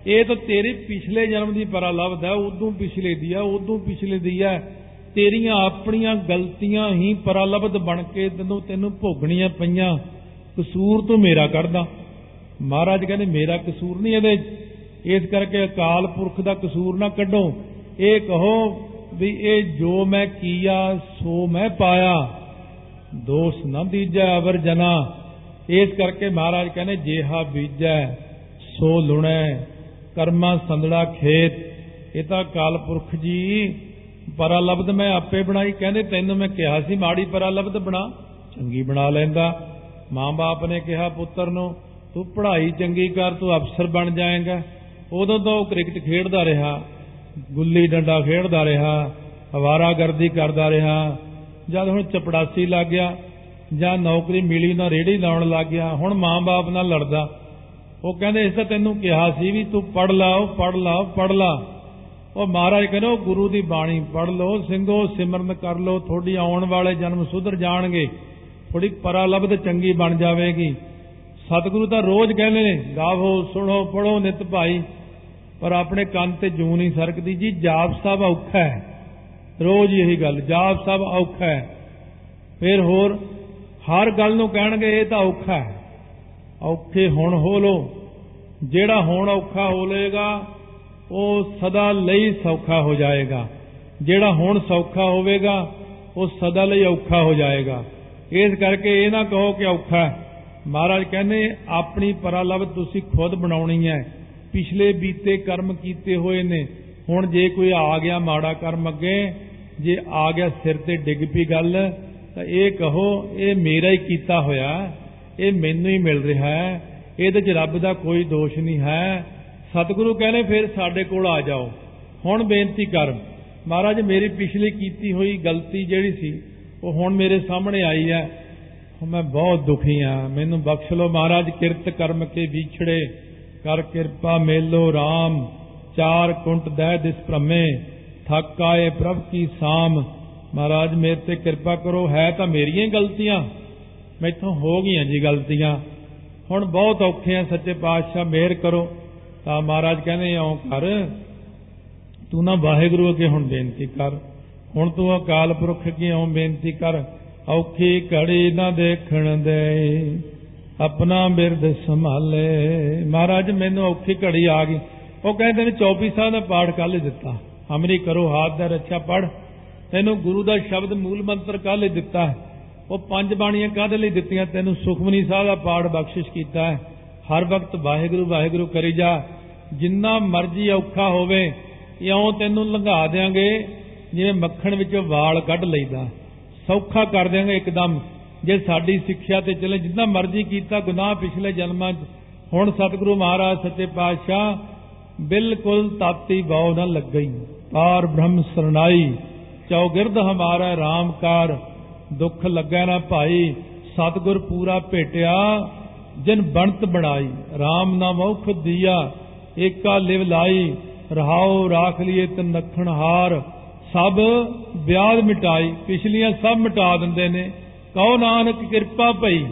ਇਹ 0.07 0.25
ਤਾਂ 0.25 0.35
ਤੇਰੇ 0.35 0.73
ਪਿਛਲੇ 0.73 1.27
ਜਨਮ 1.27 1.53
ਦੀ 1.53 1.65
ਪਰਾਲਬਧ 1.65 2.25
ਹੈ, 2.25 2.31
ਉਦੋਂ 2.31 2.71
ਪਿਛਲੇ 2.71 3.15
ਦੀ 3.15 3.33
ਹੈ, 3.33 3.39
ਉਦੋਂ 3.39 3.79
ਪਿਛਲੇ 3.79 4.19
ਦੀ 4.19 4.43
ਹੈ। 4.43 4.75
ਤੇਰੀਆਂ 5.15 5.53
ਆਪਣੀਆਂ 5.53 6.15
ਗਲਤੀਆਂ 6.15 6.89
ਹੀ 6.93 7.13
ਪਰਾਲਬਧ 7.13 7.77
ਬਣ 7.77 8.03
ਕੇ 8.03 8.29
ਤੈਨੂੰ 8.29 8.61
ਤੈਨੂੰ 8.61 8.91
ਭੋਗਣੀਆਂ 8.91 9.49
ਪਈਆਂ। 9.49 9.97
ਕਸੂਰ 10.59 11.05
ਤੂੰ 11.07 11.19
ਮੇਰਾ 11.19 11.47
ਕਰਦਾ। 11.47 11.87
ਮਹਾਰਾਜ 12.61 13.05
ਕਹਿੰਦੇ, 13.05 13.25
ਮੇਰਾ 13.25 13.57
ਕਸੂਰ 13.57 14.01
ਨਹੀਂ 14.01 14.15
ਇਹਦੇ 14.15 14.37
ਇਸ 15.05 15.25
ਕਰਕੇ 15.25 15.65
ਅਕਾਲ 15.65 16.07
ਪੁਰਖ 16.07 16.41
ਦਾ 16.41 16.53
ਕਸੂਰ 16.53 16.97
ਨਾ 16.97 17.09
ਕੱਢੋ। 17.09 17.53
ਇਹ 17.99 18.21
ਕਹੋ 18.21 18.81
ਵੀ 19.13 19.29
ਇਹ 19.41 19.63
ਜੋ 19.63 20.05
ਮੈਂ 20.05 20.27
ਕੀਆ, 20.27 20.97
ਸੋ 20.97 21.47
ਮੈਂ 21.47 21.69
ਪਾਇਆ। 21.69 22.29
ਦੋਸ਼ 23.15 23.65
ਨਾ 23.65 23.83
ਦੀਜੈ 23.83 24.37
ਅਵਰ 24.37 24.57
ਜਨਾ। 24.57 25.15
ਇਸ 25.69 25.89
ਕਰਕੇ 25.89 26.29
ਮਹਾਰਾਜ 26.29 26.67
ਕਹਿੰਦੇ, 26.67 26.95
ਜੇਹਾ 26.95 27.43
ਬੀਜੈ, 27.43 28.15
ਸੋ 28.79 29.01
ਲੁਣੈ, 29.01 29.65
ਕਰਮਾ 30.15 30.57
ਸੰਦੜਾ 30.57 31.05
ਖੇਤ। 31.05 31.53
ਇਹ 32.15 32.23
ਤਾਂ 32.23 32.41
ਅਕਾਲ 32.41 32.77
ਪੁਰਖ 32.77 33.15
ਜੀ 33.15 33.75
ਪਰਾਲਬਧ 34.37 34.89
ਮੈਂ 34.89 35.11
ਆਪੇ 35.11 35.43
ਬਣਾਈ। 35.43 35.71
ਕਹਿੰਦੇ, 35.71 36.03
ਤੈਨੂੰ 36.03 36.37
ਮੈਂ 36.37 36.47
ਕਿਹਾ 36.47 36.81
ਸੀ 36.81 36.95
ਮਾੜੀ 36.95 37.25
ਪਰਾਲਬਧ 37.25 37.77
ਬਣਾ, 37.77 38.11
ਚੰਗੀ 38.55 38.81
ਬਣਾ 38.81 39.09
ਲੈਂਦਾ। 39.09 39.67
ਮਾਂ-ਬਾਪ 40.13 40.65
ਨੇ 40.65 40.79
ਕਿਹਾ, 40.79 41.09
ਪੁੱਤਰ 41.09 41.47
ਨੂੰ, 41.47 41.75
ਤੂੰ 42.13 42.25
ਪੜ੍ਹਾਈ 42.25 42.71
ਚੰਗੀ 42.71 43.07
ਕਰ, 43.07 43.33
ਤੂੰ 43.33 43.57
ਅਫਸਰ 43.57 43.87
ਬਣ 43.87 44.11
ਜਾਏਗਾ। 44.11 44.61
ਉਦੋਂ 45.13 45.39
ਤੋਂ 45.39 45.59
ਉਹ 45.59 45.65
ਕ੍ਰਿਕਟ 45.65 46.03
ਖੇਡਦਾ 46.03 46.45
ਰਿਹਾ, 46.45 46.81
ਗੁੱਲੀ 47.51 47.87
ਡੰਡਾ 47.87 48.21
ਖੇਡਦਾ 48.21 48.65
ਰਿਹਾ 48.65 49.11
ਹਵਾਰਾਗਰਦੀ 49.55 50.29
ਕਰਦਾ 50.29 50.69
ਰਿਹਾ। 50.69 51.17
ਜਦ 51.69 51.87
ਹੁਣ 51.89 52.03
ਚਪੜਾਸੀ 52.03 52.65
ਲੱਗ 52.65 52.87
ਗਿਆ 52.87 53.17
ਜਾਂ 53.77 53.97
ਨੌਕਰੀ 53.97 54.41
ਮਿਲੀ 54.41 54.73
ਨਾ 54.73 54.89
ਰੇੜੀ 54.89 55.17
ਲਾਉਣ 55.17 55.49
ਲੱਗ 55.49 55.65
ਗਿਆ, 55.65 55.95
ਹੁਣ 55.95 56.13
ਮਾਂ-ਬਾਪ 56.13 56.69
ਨਾਲ 56.69 56.87
ਲੜਦਾ। 56.87 57.39
ਉਹ 58.03 58.13
ਕਹਿੰਦੇ, 58.13 58.45
ਇਸ 58.45 58.53
ਤਾਂ 58.53 58.65
ਤੈਨੂੰ 58.65 58.97
ਕਿਹਾ 58.97 59.31
ਸੀ 59.31 59.51
ਵੀ 59.51 59.63
ਤੂੰ 59.63 59.83
ਪੜ 59.83 60.11
ਲਾ, 60.11 60.35
ਉਹ 60.35 60.47
ਪੜ 60.47 60.75
ਲਾ, 60.75 60.95
ਉਹ 60.95 61.05
ਪੜ 61.05 61.31
ਲਾ। 61.31 61.65
ਉਹ 62.35 62.47
ਮਹਾਰਾਜ 62.47 62.85
ਕਹਿੰਦੇ 62.85 63.17
ਗੁਰੂ 63.17 63.49
ਦੀ 63.49 63.61
ਬਾਣੀ 63.61 64.05
ਪੜ 64.13 64.29
ਲਓ, 64.29 64.61
ਸਿੰਘੋ, 64.61 65.07
ਸਿਮਰਨ 65.07 65.53
ਕਰ 65.53 65.77
ਲਓ, 65.77 65.99
ਤੁਹਾਡੀ 65.99 66.35
ਆਉਣ 66.35 66.65
ਵਾਲੇ 66.65 66.95
ਜਨਮ 66.95 67.25
ਸੁਧਰ 67.25 67.55
ਜਾਣਗੇ। 67.55 68.07
ਥੋੜੀ 68.73 68.89
ਪਰਾਲਬਧ 68.89 69.55
ਚੰਗੀ 69.55 69.93
ਬਣ 69.93 70.17
ਜਾਵੇਗੀ। 70.17 70.75
ਸਤਿਗੁਰੂ 71.49 71.87
ਤਾਂ 71.87 72.01
ਰੋਜ਼ 72.01 72.33
ਕਹਿੰਦੇ 72.33 72.63
ਨੇ, 72.63 72.83
ਗਾਵੋ, 72.95 73.43
ਸੁਣੋ 73.53 73.85
ਪੜੋ 73.85 74.19
ਨਿਤ 74.19 74.43
ਭਾਈ। 74.43 74.81
ਪਰ 75.61 75.71
ਆਪਣੇ 75.71 76.05
ਕੰਨ 76.05 76.31
ਤੇ 76.31 76.49
ਜੂ 76.49 76.75
ਨਹੀਂ 76.75 76.91
ਸਰਕਦੀ 76.91 77.33
ਜੀ, 77.33 77.51
ਜਾਪ 77.51 78.03
ਸਾਹਿਬ 78.03 78.21
ਔਖਾ 78.21 78.59
ਹੈ। 78.59 78.85
ਰੋਜ਼ 79.61 79.93
ਇਹੀ 79.93 80.15
ਗੱਲ, 80.15 80.41
ਜਾਪ 80.41 80.85
ਸਾਹਿਬ 80.85 81.01
ਔਖਾ 81.01 81.45
ਹੈ। 81.45 81.75
ਫਿਰ 82.59 82.81
ਹੋਰ, 82.81 83.19
ਹਰ 83.89 84.11
ਗੱਲ 84.11 84.35
ਨੂੰ 84.35 84.49
ਕਹਿਣਗੇ 84.49 84.99
ਇਹ 84.99 85.05
ਤਾਂ 85.05 85.17
ਔਖਾ 85.17 85.53
ਹੈ। 85.53 85.75
ਔਖੇ 86.61 87.09
ਹੁਣ 87.09 87.33
ਹੋ 87.33 87.59
ਲੋ, 87.59 87.89
ਜਿਹੜਾ 88.63 89.01
ਹੁਣ 89.01 89.29
ਔਖਾ 89.29 89.69
ਹੋ 89.69 89.85
ਲਏਗਾ, 89.85 90.41
ਉਹ 91.11 91.51
ਸਦਾ 91.61 91.91
ਲਈ 91.91 92.31
ਸੌਖਾ 92.31 92.81
ਹੋ 92.81 92.95
ਜਾਏਗਾ। 92.95 93.47
ਜਿਹੜਾ 94.01 94.33
ਹੁਣ 94.33 94.59
ਸੌਖਾ 94.59 95.03
ਹੋਵੇਗਾ, 95.03 95.71
ਉਹ 96.17 96.27
ਸਦਾ 96.27 96.65
ਲਈ 96.65 96.83
ਔਖਾ 96.83 97.21
ਹੋ 97.21 97.33
ਜਾਏਗਾ। 97.33 97.83
ਇਸ 98.31 98.55
ਕਰਕੇ 98.55 99.05
ਇਹ 99.05 99.11
ਨਾ 99.11 99.23
ਕਹੋ 99.23 99.53
ਕਿ 99.53 99.65
ਔਖਾ 99.65 99.97
ਹੈ। 99.97 100.27
ਮਹਾਰਾਜ 100.67 101.03
ਕਹਿੰਦੇ, 101.03 101.55
ਆਪਣੀ 101.69 102.13
ਪਰਾਲਬ 102.13 102.65
ਤੁਸੀਂ 102.65 103.01
ਖੁਦ 103.01 103.35
ਬਣਾਉਣੀ 103.35 103.87
ਹੈ। 103.87 104.20
ਪਿਛਲੇ 104.53 104.91
ਬੀਤੇ 104.93 105.37
ਕਰਮ 105.37 105.73
ਕੀਤੇ 105.73 106.15
ਹੋਏ 106.15 106.43
ਨੇ। 106.43 106.65
ਹੁਣ 107.09 107.27
ਜੇ 107.27 107.47
ਕੋਈ 107.49 107.71
ਆ 107.75 107.97
ਗਿਆ 107.99 108.19
ਮਾੜਾ 108.19 108.53
ਕਰਮ 108.53 108.89
ਅੱਗੇ, 108.89 109.33
ਜੇ 109.79 109.97
ਆ 110.07 110.31
ਗਿਆ 110.31 110.49
ਸਿਰ 110.63 110.77
ਤੇ 110.77 110.95
ਡਿੱਗ 110.97 111.23
ਪਈ 111.25 111.45
ਗੱਲ, 111.45 111.91
ਤਾਂ 112.35 112.43
ਇਹ 112.43 112.71
ਕਹੋ, 112.71 113.35
ਇਹ 113.37 113.55
ਮੇਰਾ 113.55 113.91
ਹੀ 113.91 113.97
ਕੀਤਾ 113.97 114.41
ਹੋਇਆ 114.41 114.91
ਇਹ 115.39 115.51
ਮੈਨੂੰ 115.53 115.91
ਹੀ 115.91 115.97
ਮਿਲ 115.97 116.21
ਰਿਹਾ 116.21 116.47
ਹੈ, 116.47 116.81
ਇਹਦੇ 117.19 117.41
'ਚ 117.41 117.49
ਰੱਬ 117.49 117.77
ਦਾ 117.77 117.93
ਕੋਈ 117.93 118.23
ਦੋਸ਼ 118.23 118.57
ਨਹੀਂ 118.59 118.79
ਹੈ। 118.79 119.25
ਸਤਿਗੁਰੂ 119.73 120.13
ਕਹਿੰਦੇ 120.13 120.41
ਫਿਰ 120.43 120.67
ਸਾਡੇ 120.67 121.03
ਕੋਲ 121.03 121.27
ਆ 121.27 121.39
ਜਾਓ। 121.41 121.69
ਹੁਣ 122.25 122.43
ਬੇਨਤੀ 122.43 122.85
ਕਰ, 122.85 123.13
ਮਹਾਰਾਜ 123.67 124.01
ਮੇਰੀ 124.01 124.27
ਪਿਛਲੀ 124.29 124.69
ਕੀਤੀ 124.71 125.11
ਹੋਈ 125.13 125.37
ਗਲਤੀ 125.37 125.83
ਜਿਹੜੀ 125.85 126.11
ਸੀ, 126.11 126.31
ਉਹ 126.83 126.93
ਹੁਣ 126.93 127.13
ਮੇਰੇ 127.13 127.39
ਸਾਹਮਣੇ 127.39 127.81
ਆਈ 127.81 128.09
ਹੈ। 128.11 128.29
ਮੈਂ 129.07 129.21
ਬਹੁਤ 129.23 129.65
ਦੁਖੀ 129.65 129.99
ਆ 130.01 130.15
ਮੈਨੂੰ 130.27 130.61
ਬਖਸ਼ 130.61 130.91
ਲਓ 130.93 131.07
ਮਹਾਰਾਜ, 131.09 131.49
ਕਿਰਤ 131.49 131.89
ਕਰਮ 131.89 132.25
ਕੇ 132.25 132.45
ਵਿਛੜੇ। 132.47 132.99
ਕਰ 133.63 133.81
ਕਿਰਪਾ 133.81 134.37
ਮੇਲੋ 134.37 134.91
RAM 134.91 135.45
ਚਾਰ 135.97 136.33
ਕੁੰਟ 136.33 136.69
ਦਹਿ 136.69 136.97
ਦਿਸ 136.97 137.15
ਭ੍ਰਮੇ, 137.27 137.67
ਥੱਕ 138.25 138.61
ਆਏ 138.61 138.89
ਪ੍ਰਭ 138.89 139.21
ਕੀ 139.31 139.47
ਸਾਮ। 139.59 140.03
ਮਹਾਰਾਜ, 140.55 140.93
ਮੇਰੇ 140.93 141.15
ਤੇ 141.15 141.35
ਕਿਰਪਾ 141.35 141.75
ਕਰੋ, 141.75 142.09
ਹੈ 142.09 142.31
ਤਾਂ 142.31 142.47
ਮੇਰੀਆਂ 142.47 142.87
ਗਲਤੀਆਂ। 142.87 143.45
ਮੈਥੋਂ 144.21 144.55
ਹੋ 144.55 144.81
ਗਈਆਂ 144.81 145.05
ਜੀ 145.05 145.23
ਗਲਤੀਆਂ। 145.23 145.77
ਹੁਣ 146.51 146.65
ਬਹੁਤ 146.65 147.01
ਔਖੇ 147.01 147.35
ਆ, 147.35 147.43
ਸੱਚੇ 147.43 147.73
ਪਾਤਸ਼ਾਹ, 147.73 148.25
ਮਿਹਰ 148.25 148.53
ਕਰੋ। 148.53 148.87
ਤਾਂ 149.45 149.61
ਮਹਾਰਾਜ 149.61 150.01
ਕਹਿੰਦੇ 150.01 150.35
ਆਉ 150.35 150.55
ਕਰ। 150.55 151.09
ਤੂੰ 152.31 152.43
ਨਾ 152.43 152.55
ਵਾਹਿਗੁਰੂ 152.55 153.09
ਅੱਗੇ 153.09 153.27
ਹੁਣ 153.27 153.43
ਬੇਨਤੀ 153.43 153.85
ਕਰ। 153.85 154.11
ਹੁਣ 154.75 154.89
ਤੂੰ 154.89 155.17
ਅਕਾਲ 155.17 155.53
ਪੁਰਖ 155.53 155.87
ਅੱਗੇ 155.87 156.11
ਆਉ 156.11 156.25
ਬੇਨਤੀ 156.25 156.71
ਕਰ। 156.71 157.03
ਔਖੀ 157.49 158.01
ਘੜੀ 158.01 158.51
ਨਾ 158.51 158.71
ਦੇਖਣ 158.71 159.37
ਦੇ। 159.37 159.81
ਆਪਣਾ 160.81 161.27
ਬਿਰਧ 161.27 161.73
ਸੰਭਾਲੇ। 161.85 162.47
ਮਹਾਰਾਜ, 163.05 163.51
ਮੈਨੂੰ 163.51 163.83
ਔਖੀ 163.83 164.15
ਘੜੀ 164.15 164.45
ਆ 164.45 164.65
ਗਈ। 164.65 164.79
ਉਹ 165.25 165.33
ਕਹਿੰਦੇ 165.33 165.65
ਨੇ 165.65 165.71
24 165.71 166.09
ਸਾਲ 166.09 166.31
ਦਾ 166.31 166.39
ਪਾਠ 166.39 166.71
ਕੱਲ 166.71 166.99
ਦਿੱਤਾ। 166.99 167.37
ਹਮਰੀ 167.75 167.97
ਕਰੋ 167.97 168.29
ਹਾਥ 168.29 168.57
ਦਾ 168.57 168.67
ਰੱਛਾ 168.67 168.97
ਪੜ 168.97 169.27
ਤੈਨੂੰ 169.91 170.17
ਗੁਰੂ 170.17 170.43
ਦਾ 170.43 170.57
ਸ਼ਬਦ 170.57 170.93
ਮੂਲ 170.93 171.23
ਮੰਤਰ 171.23 171.57
ਕੱਲ 171.57 171.89
ਦਿੱਤਾ। 171.89 172.33
ਉਹ 172.91 172.99
ਪੰਜ 172.99 173.33
ਬਾਣੀਆਂ 173.33 173.69
ਕਾਹਦੇ 173.69 173.97
ਲਈ 173.97 174.09
ਦਿੱਤੀਆਂ। 174.09 174.45
ਤੈਨੂੰ 174.45 174.75
ਸੁਖਮਨੀ 174.75 175.23
ਸਾਹਿਬ 175.23 175.47
ਦਾ 175.47 175.55
ਪਾਠ 175.55 175.87
ਬਖਸ਼ਿਸ਼ 175.87 176.27
ਕੀਤਾ 176.27 176.65
ਹੈ। 176.65 176.81
ਹਰ 177.05 177.45
ਵਕਤ 177.45 177.75
ਵਾਹਿਗੁਰੂ 177.75 178.25
ਵਾਹਿਗੁਰੂ 178.25 178.65
ਕਰੀ 178.65 178.91
ਜਾ। 178.91 179.23
ਜਿੰਨਾ 179.73 180.19
ਮਰਜ਼ੀ 180.19 180.69
ਔਖਾ 180.69 181.09
ਹੋਵੇ, 181.09 181.53
ਇਉਂ 182.01 182.33
ਤੈਨੂੰ 182.33 182.71
ਲੰਘਾ 182.71 183.07
ਦੇਾਂਗੇ 183.07 183.67
ਜਿਵੇਂ 184.13 184.33
ਮੱਖਣ 184.33 184.75
ਵਿੱਚੋਂ 184.75 185.03
ਵਾਲ 185.03 185.41
ਕੱਢ 185.41 185.63
ਲਈਦਾ। 185.63 186.05
ਸੌਖਾ 186.67 187.05
ਕਰ 187.05 187.27
ਦੇਾਂਗੇ 187.27 187.55
ਇੱਕਦਮ। 187.55 187.99
ਜੇ 188.45 188.57
ਸਾਡੀ 188.59 188.97
ਸਿੱਖਿਆ 188.99 189.41
ਤੇ 189.41 189.53
ਚੱਲੇ, 189.53 189.77
ਜਿੰਨਾ 189.77 190.05
ਮਰਜ਼ੀ 190.05 190.43
ਕੀਤਾ, 190.43 190.79
ਗੁਨਾਹ 190.79 191.15
ਪਿਛਲੇ 191.15 191.51
ਜਨਮਾਂ 191.51 191.91
'ਚ, 191.93 191.97
ਹੁਣ 192.53 192.71
ਸਤਿਗੁਰੂ 192.71 193.15
ਮਹਾਰਾਜ, 193.15 193.57
ਸੱਚੇ 193.63 193.85
ਪਾਤਸ਼ਾਹ, 193.85 194.57
ਬਿਲਕੁਲ 195.21 195.89
ਤਾਤੀ 195.97 196.41
ਬਾਉ 196.41 196.73
ਨਾ 196.73 196.85
ਲੱਗਈ। 196.85 197.29
ਪਾਰ 197.73 198.05
ਬ੍ਰਹਮ 198.05 198.41
ਸਰਣਾਈ, 198.41 199.13
ਚੌਗਿਰਦ 199.69 200.17
ਹਮਾਰਾ 200.17 200.75
ਰਾਮਕਾਰ 200.75 201.57
ਦੁੱਖ 202.13 202.45
ਲੱਗੈ 202.45 202.85
ਨਾ 202.85 202.97
ਭਾਈ, 202.99 203.53
ਸਤਿਗੁਰ 203.93 204.39
ਪੂਰਾ 204.39 204.79
ਭੇਟਿਆ, 204.79 205.69
ਜਿਨ 206.17 206.41
ਬਣਤ 206.41 206.85
ਬਣਾਈ 206.85 207.27
RAM 207.55 207.97
ਨਾਮ 207.97 208.21
ਔਖ 208.21 208.49
ਦੀਆ, 208.49 209.11
ਏਕਾ 209.57 209.97
ਲਿਵ 209.97 210.21
ਲਾਈ, 210.21 210.75
ਰਹਾਉ 211.11 211.69
ਰਾਖ 211.69 212.01
ਲਿਏ 212.01 212.27
ਤੇ 212.27 212.43
ਨਖਣ 212.43 212.87
ਹਾਰ, 212.87 213.41
ਸਭ 213.93 214.19
ਵਿਆਦ 214.75 215.19
ਮਿਟਾਈ, 215.19 215.73
ਪਿਛਲੀਆਂ 215.87 216.31
ਸਭ 216.31 216.57
ਮਿਟਾ 216.57 216.95
ਦਿੰਦੇ 216.97 217.27
ਨੇ। 217.29 217.51
ਕਹੋ 217.95 218.17
ਨਾਨਕ 218.17 218.63
ਕਿਰਪਾ 218.69 219.11
ਭਈ, 219.11 219.43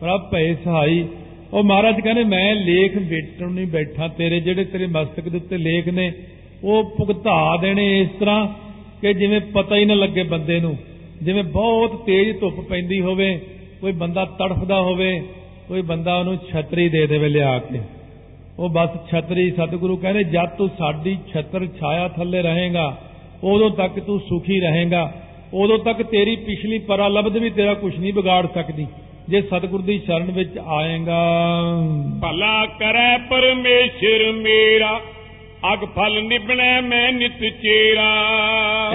ਪ੍ਰਭ 0.00 0.30
ਭਏ 0.30 0.54
ਸਹਾਈ। 0.54 1.06
ਉਹ 1.52 1.64
ਮਹਾਰਾਜ 1.64 2.00
ਕਹਿੰਦੇ, 2.00 2.24
ਮੈਂ 2.24 2.54
ਲੇਖ 2.54 2.96
ਵੇਟਣ 2.96 3.50
ਨਹੀਂ 3.50 3.66
ਬੈਠਾ, 3.66 4.08
ਤੇਰੇ 4.08 4.40
ਜਿਹੜੇ 4.40 4.64
ਤੇਰੇ 4.64 4.86
ਮਸਤਕ 4.86 5.28
ਦੇ 5.28 5.36
ਉੱਤੇ 5.36 5.56
ਲੇਖ 5.56 5.88
ਨੇ, 5.88 6.12
ਉਹ 6.64 6.94
ਭੁਗਤਾ 6.98 7.56
ਦੇਣੇ 7.56 8.00
ਇਸ 8.00 8.08
ਤਰ੍ਹਾਂ 8.20 8.48
ਕਿ 9.02 9.14
ਜਿਵੇਂ 9.14 9.40
ਪਤਾ 9.40 9.76
ਹੀ 9.76 9.84
ਨਾ 9.84 9.94
ਲੱਗੇ 9.94 10.22
ਬੰਦੇ 10.22 10.60
ਨੂੰ। 10.60 10.76
ਜਿਵੇਂ 11.22 11.44
ਬਹੁਤ 11.44 12.04
ਤੇਜ਼ 12.06 12.40
ਧੁੱਪ 12.40 12.60
ਪੈਂਦੀ 12.60 13.00
ਹੋਵੇ, 13.00 13.40
ਕੋਈ 13.80 13.92
ਬੰਦਾ 13.92 14.24
ਤੜਫਦਾ 14.24 14.80
ਹੋਵੇ, 14.80 15.22
ਕੋਈ 15.68 15.82
ਬੰਦਾ 15.82 16.16
ਉਹਨੂੰ 16.18 16.36
ਛਤਰੀ 16.36 16.88
ਦੇ 16.88 17.06
ਦੇਵੇ 17.06 17.28
ਲਿਆ 17.28 17.58
ਕੇ। 17.58 17.80
ਉਹ 18.58 18.68
ਬਸ 18.68 18.88
ਛਤਰੀ, 19.10 19.50
ਸਤਿਗੁਰੂ 19.50 19.96
ਕਹਿੰਦੇ, 19.96 20.22
ਜਦ 20.22 20.48
ਤੂੰ 20.48 20.68
ਸਾਡੀ 20.68 21.18
ਛਤਰ 21.32 21.66
ਛਾਇਆ 21.66 22.08
ਥੱਲੇ 22.08 22.42
ਰਹੇਗਾ, 22.42 22.96
ਉਦੋਂ 23.44 23.70
ਤੱਕ 23.70 24.00
ਤੂੰ 24.00 24.20
ਸੁਖੀ 24.20 24.60
ਰਹੇਗਾ। 24.60 25.12
ਉਦੋਂ 25.54 25.78
ਤੱਕ 25.78 26.02
ਤੇਰੀ 26.02 26.36
ਪਿਛਲੀ 26.36 26.78
ਪਰਾਲਬਧ 26.78 27.36
ਵੀ 27.36 27.50
ਤੇਰਾ 27.50 27.74
ਕੁਝ 27.74 27.98
ਨਹੀਂ 27.98 28.12
ਵਿਗਾੜ 28.14 28.46
ਸਕਦੀ। 28.54 28.86
ਜੇ 29.28 29.40
ਸਤਿਗੁਰ 29.40 29.82
ਦੀ 29.82 29.98
ਸ਼ਰਨ 29.98 30.30
ਵਿੱਚ 30.30 30.58
ਆਏਗਾ। 30.58 31.18
ਭਲਾ 32.22 32.66
ਕਰੈ 32.66 33.18
ਪਰਮੇਸ਼ਰ 33.18 34.32
ਮੇਰਾ 34.32 35.00
ਅਗ 35.72 35.84
ਫਲ 35.84 36.24
ਨਿਭਣੈ 36.24 36.80
ਮੈਂ 36.80 37.12
ਨਿਤ 37.12 37.38
ਚੇਰਾ। 37.62 38.10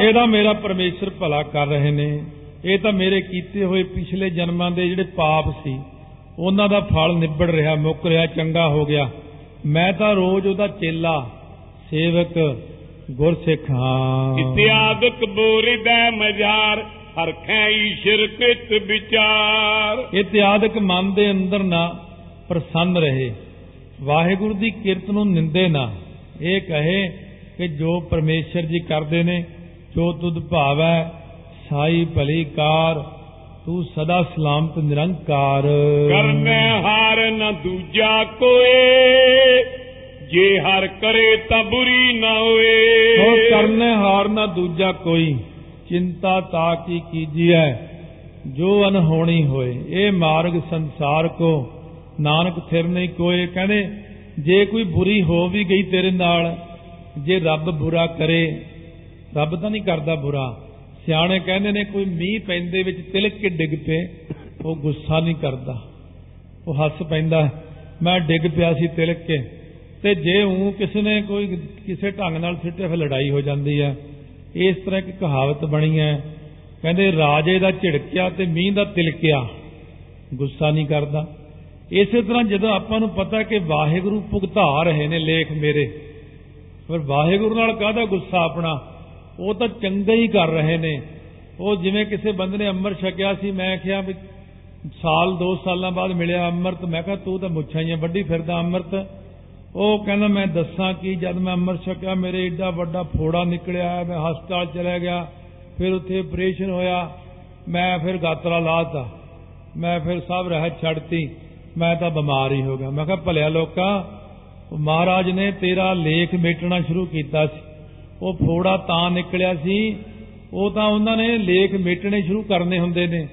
ਇਹਦਾ 0.01 0.25
ਮੇਰਾ 0.25 0.53
ਪਰਮੇਸ਼ਰ 0.53 1.09
ਭਲਾ 1.09 1.43
ਕਰ 1.43 1.67
ਰਹੇ 1.67 1.91
ਨੇ। 1.91 2.23
ਇਹ 2.65 2.79
ਤਾਂ 2.79 2.91
ਮੇਰੇ 2.91 3.21
ਕੀਤੇ 3.21 3.63
ਹੋਏ 3.63 3.83
ਪਿਛਲੇ 3.83 4.29
ਜਨਮਾਂ 4.29 4.71
ਦੇ 4.71 4.87
ਜਿਹੜੇ 4.89 5.03
ਪਾਪ 5.03 5.63
ਸੀ 5.63 5.79
ਉਹਨਾਂ 6.39 6.69
ਦਾ 6.69 6.79
ਫਲ 6.79 7.15
ਨਿਬੜ 7.15 7.49
ਰਿਹਾ 7.49 7.75
ਮੁੱਕ 7.75 8.05
ਰਿਹਾ 8.05 8.25
ਚੰਗਾ 8.25 8.67
ਹੋ 8.67 8.85
ਗਿਆ। 8.85 9.09
ਮੈਂ 9.65 9.93
ਤਾਂ 9.93 10.15
ਰੋਜ਼ 10.15 10.47
ਉਹਦਾ 10.47 10.67
ਚੇਲਾ 10.67 11.29
ਸੇਵਕ 11.89 12.61
ਗੁਰਸਿੱਖ 13.11 13.71
ਹਾਂ 13.71 14.39
ਇਤਿਆਦਕ 14.39 15.25
ਬੋਰਿਦਾ 15.25 16.09
ਮਜ਼ਾਰ 16.09 16.85
ਹਰਖੈ 17.23 17.69
ਈਸ਼ਰ 17.69 18.27
ਕ੍ਰਿਤ 18.27 18.83
ਵਿਚਾਰ। 18.83 20.07
ਇਤਿਆਦਕ 20.13 20.77
ਮਨ 20.77 21.13
ਦੇ 21.13 21.31
ਅੰਦਰ 21.31 21.63
ਨਾ 21.63 21.99
ਪ੍ਰਸੰਨ 22.49 22.97
ਰਹੇ। 22.97 23.31
ਵਾਹਿਗੁਰੂ 24.01 24.53
ਦੀ 24.53 24.71
ਕਿਰਤ 24.71 25.09
ਨੂੰ 25.09 25.31
ਨਿੰਦੇ 25.31 25.67
ਨਾ। 25.67 25.91
ਇਹ 26.41 26.61
ਕਹੇ 26.61 27.09
ਕਿ 27.57 27.67
ਜੋ 27.67 27.99
ਪਰਮੇਸ਼ਰ 27.99 28.61
ਜੀ 28.61 28.79
ਕਰਦੇ 28.79 29.23
ਨੇ 29.23 29.43
ਜੋ 29.95 30.11
ਤੁਧ 30.13 30.47
ਭਾਵੈ 30.47 31.11
ਸਾਈ 31.69 32.05
ਭਲੀ 32.15 32.43
ਕਾਰ 32.43 32.95
ਤੂੰ 33.65 33.83
ਸਦਾ 33.83 34.23
ਸਲਾਮਤ 34.23 34.77
ਨਿਰੰਕਾਰ। 34.77 35.63
ਕਰਨੈ 36.09 36.81
ਹਾਰ 36.81 37.31
ਨ 37.31 37.55
ਦੂਜਾ 37.63 38.23
ਕੋਏ। 38.23 39.63
ਜੇ 40.31 40.59
ਹਰ 40.59 40.87
ਕਰੇ 40.87 41.37
ਤਾਂ 41.37 41.63
ਬੁਰੀ 41.63 42.19
ਨਾ 42.19 42.39
ਹੋ 42.39 42.45
ਹੋਏ 42.45 43.49
ਕਰਨੇ 43.49 43.93
ਹਾਰ 43.93 44.27
ਨਾ 44.27 44.45
ਦੂਜਾ 44.45 44.91
ਕੋਈ, 44.91 45.37
ਚਿੰਤਾ 45.89 46.41
ਤਾ 46.41 46.75
ਕੀ 46.75 47.01
ਕੀਜੀਐ 47.11 47.73
ਜੋ 48.47 48.87
ਅਨਹੋਣੀ 48.87 49.45
ਹੋਏ। 49.45 49.83
ਇਹ 49.89 50.11
ਮਾਰਗ 50.11 50.59
ਸੰਸਾਰ 50.69 51.27
ਕੋ, 51.27 51.71
ਨਾਨਕ 52.19 52.69
ਥਿਰ 52.69 52.83
ਨਹੀਂ 52.83 53.09
ਕੋਏ। 53.09 53.47
ਕਹਿੰਦੇ, 53.47 53.87
ਜੇ 54.39 54.65
ਕੋਈ 54.65 54.83
ਬੁਰੀ 54.83 55.21
ਹੋ 55.21 55.47
ਵੀ 55.47 55.63
ਗਈ 55.63 55.83
ਤੇਰੇ 55.83 56.11
ਨਾਲ, 56.11 56.57
ਜੇ 57.17 57.39
ਰੱਬ 57.39 57.71
ਬੁਰਾ 57.71 58.07
ਕਰੇ, 58.07 58.61
ਰੱਬ 59.37 59.61
ਤਾਂ 59.61 59.69
ਨਹੀਂ 59.69 59.81
ਕਰਦਾ 59.81 60.15
ਬੁਰਾ। 60.15 60.61
ਸਿਆਣੇ 61.05 61.39
ਕਹਿੰਦੇ 61.39 61.71
ਨੇ, 61.71 61.83
ਕੋਈ 61.83 62.05
ਮੀਂਹ 62.05 62.39
ਪੈਂਦੇ 62.39 62.83
ਵਿੱਚ 62.83 63.11
ਤਿਲਕ 63.13 63.33
ਕੇ 63.33 63.49
ਡਿੱਗ 63.49 63.79
ਪਏ, 63.85 64.07
ਉਹ 64.65 64.75
ਗੁੱਸਾ 64.75 65.19
ਨਹੀਂ 65.19 65.35
ਕਰਦਾ। 65.35 65.81
ਉਹ 66.67 66.85
ਹੱਸ 66.85 67.03
ਪੈਂਦਾ, 67.03 67.49
ਮੈਂ 68.03 68.19
ਡਿੱਗ 68.19 68.47
ਪਿਆ 68.55 68.73
ਸੀ 68.73 68.87
ਤਿਲਕ 68.87 69.17
ਕੇ। 69.17 69.58
ਤੇ 70.03 70.13
ਜੇ 70.15 70.41
ਉਹ 70.43 70.71
ਕਿਸੇ 70.71 71.01
ਨੇ 71.01 71.21
ਕੋਈ 71.21 71.47
ਕਿਸੇ 71.85 72.11
ਢੰਗ 72.11 72.35
ਨਾਲ 72.35 72.55
ਸਿੱਟੇ 72.55 72.87
ਫਿਰ 72.87 72.97
ਲੜਾਈ 72.97 73.29
ਹੋ 73.29 73.41
ਜਾਂਦੀ 73.41 73.79
ਹੈ, 73.81 73.95
ਇਸ 74.55 74.75
ਤਰ੍ਹਾਂ 74.77 74.99
ਇੱਕ 74.99 75.09
ਕਹਾਵਤ 75.19 75.65
ਬਣੀ 75.65 75.99
ਹੈ, 75.99 76.35
ਕਹਿੰਦੇ 76.81 77.11
ਰਾਜੇ 77.11 77.57
ਦਾ 77.59 77.71
ਝਿੜਕਿਆ 77.71 78.29
ਤੇ 78.29 78.45
ਮੀਂਹ 78.45 78.73
ਦਾ 78.73 78.83
ਤਿਲਕਿਆ, 78.85 79.47
ਗੁੱਸਾ 80.33 80.71
ਨਹੀਂ 80.71 80.85
ਕਰਦਾ। 80.85 81.25
ਇਸੇ 81.91 82.21
ਤਰ੍ਹਾਂ 82.21 82.43
ਜਦੋਂ 82.43 82.73
ਆਪਾਂ 82.75 82.99
ਨੂੰ 82.99 83.09
ਪਤਾ 83.09 83.43
ਕਿ 83.43 83.59
ਵਾਹਿਗੁਰੂ 83.59 84.19
ਭੁਗਤਾ 84.21 84.83
ਰਹੇ 84.83 85.07
ਨੇ 85.07 85.19
ਲੇਖ 85.19 85.51
ਮੇਰੇ, 85.51 85.85
ਫਿਰ 86.87 86.97
ਵਾਹਿਗੁਰੂ 86.97 87.55
ਨਾਲ 87.55 87.73
ਕਾਹਦਾ 87.73 88.05
ਗੁੱਸਾ 88.05 88.43
ਆਪਣਾ? 88.45 88.73
ਉਹ 89.39 89.53
ਤਾਂ 89.55 89.67
ਚੰਗਾ 89.81 90.13
ਹੀ 90.13 90.27
ਕਰ 90.27 90.47
ਰਹੇ 90.47 90.77
ਨੇ। 90.77 91.01
ਉਹ 91.59 91.75
ਜਿਵੇਂ 91.75 92.05
ਕਿਸੇ 92.05 92.31
ਬੰਦੇ 92.31 92.57
ਨੇ 92.57 92.67
ਅੰਮ੍ਰਿਤ 92.69 92.99
ਛਕਿਆ 93.01 93.33
ਸੀ, 93.33 93.51
ਮੈਂ 93.51 93.77
ਕਿਹਾ 93.77 94.01
ਵੀ 94.01 94.13
ਸਾਲ, 95.01 95.35
ਦੋ 95.37 95.55
ਸਾਲਾਂ 95.55 95.91
ਬਾਅਦ 95.91 96.11
ਮਿਲਿਆ 96.11 96.47
ਅੰਮ੍ਰਿਤ, 96.47 96.85
ਮੈਂ 96.85 97.03
ਕਿਹਾ 97.03 97.15
ਤੂੰ 97.15 97.39
ਤਾਂ 97.39 97.49
ਮੁੱਛਾਂ 97.49 97.81
ਹੀ 97.81 97.95
ਵੱਡੀ 97.95 98.23
ਫਿਰਦਾ 98.23 98.59
ਅੰਮ੍ਰਿਤ। 98.59 98.95
ਉਹ 99.75 100.05
ਕਹਿੰਦਾ, 100.05 100.27
ਮੈਂ 100.27 100.47
ਦੱਸਾਂ 100.47 100.93
ਕੀ, 100.93 101.15
ਜਦ 101.15 101.37
ਮੈਂ 101.37 101.53
ਅੰਮ੍ਰਿਤ 101.53 101.81
ਛਕਿਆ, 101.81 102.13
ਮੇਰੇ 102.13 102.45
ਏਡਾ 102.45 102.69
ਵੱਡਾ 102.69 103.03
ਫੋੜਾ 103.03 103.43
ਨਿਕਲਿਆ 103.43 104.03
ਮੈਂ 104.03 104.19
ਹਸਪਤਾਲ 104.19 104.65
ਚਲਾ 104.65 104.97
ਗਿਆ, 104.97 105.27
ਫਿਰ 105.77 105.93
ਉੱਥੇ 105.93 106.19
ਆਪਰੇਸ਼ਨ 106.19 106.69
ਹੋਇਆ, 106.69 107.11
ਮੈਂ 107.69 107.99
ਫਿਰ 107.99 108.17
ਗਾਤਰਾ 108.17 108.59
ਲਾਤਾ 108.59 109.09
ਮੈਂ 109.77 109.99
ਫਿਰ 109.99 110.19
ਸਭ 110.19 110.45
ਰਹਿਤ 110.49 110.81
ਛੱਡਤੀ, 110.81 111.29
ਮੈਂ 111.77 111.95
ਤਾਂ 111.95 112.09
ਬਿਮਾਰ 112.09 112.51
ਹੀ 112.51 112.61
ਹੋ 112.61 112.77
ਗਿਆ। 112.77 112.89
ਮੈਂ 112.89 113.05
ਕਿਹਾ, 113.05 113.15
ਭਲਿਆ 113.15 113.49
ਲੋਕਾਂ 113.49 114.03
ਉਹ 114.71 114.77
ਮਹਾਰਾਜ 114.77 115.29
ਨੇ 115.29 115.51
ਤੇਰਾ 115.51 115.93
ਲੇਖ 115.93 116.35
ਮੇਟਣਾ 116.35 116.81
ਸ਼ੁਰੂ 116.81 117.05
ਕੀਤਾ 117.05 117.47
ਸੀ। 117.47 117.59
ਉਹ 118.21 118.33
ਫੋੜਾ 118.33 118.77
ਤਾਂ 118.77 119.11
ਨਿਕਲਿਆ 119.11 119.55
ਸੀ, 119.55 119.95
ਉਹ 120.53 120.71
ਤਾਂ 120.71 120.85
ਉਹਨਾਂ 120.85 121.17
ਨੇ 121.17 121.37
ਲੇਖ 121.37 121.73
ਮੇਟਣੇ 121.73 122.21
ਸ਼ੁਰੂ 122.21 122.43
ਕਰਨੇ 122.43 122.79
ਹੁੰਦੇ 122.79 123.07
ਨੇ। 123.07 123.27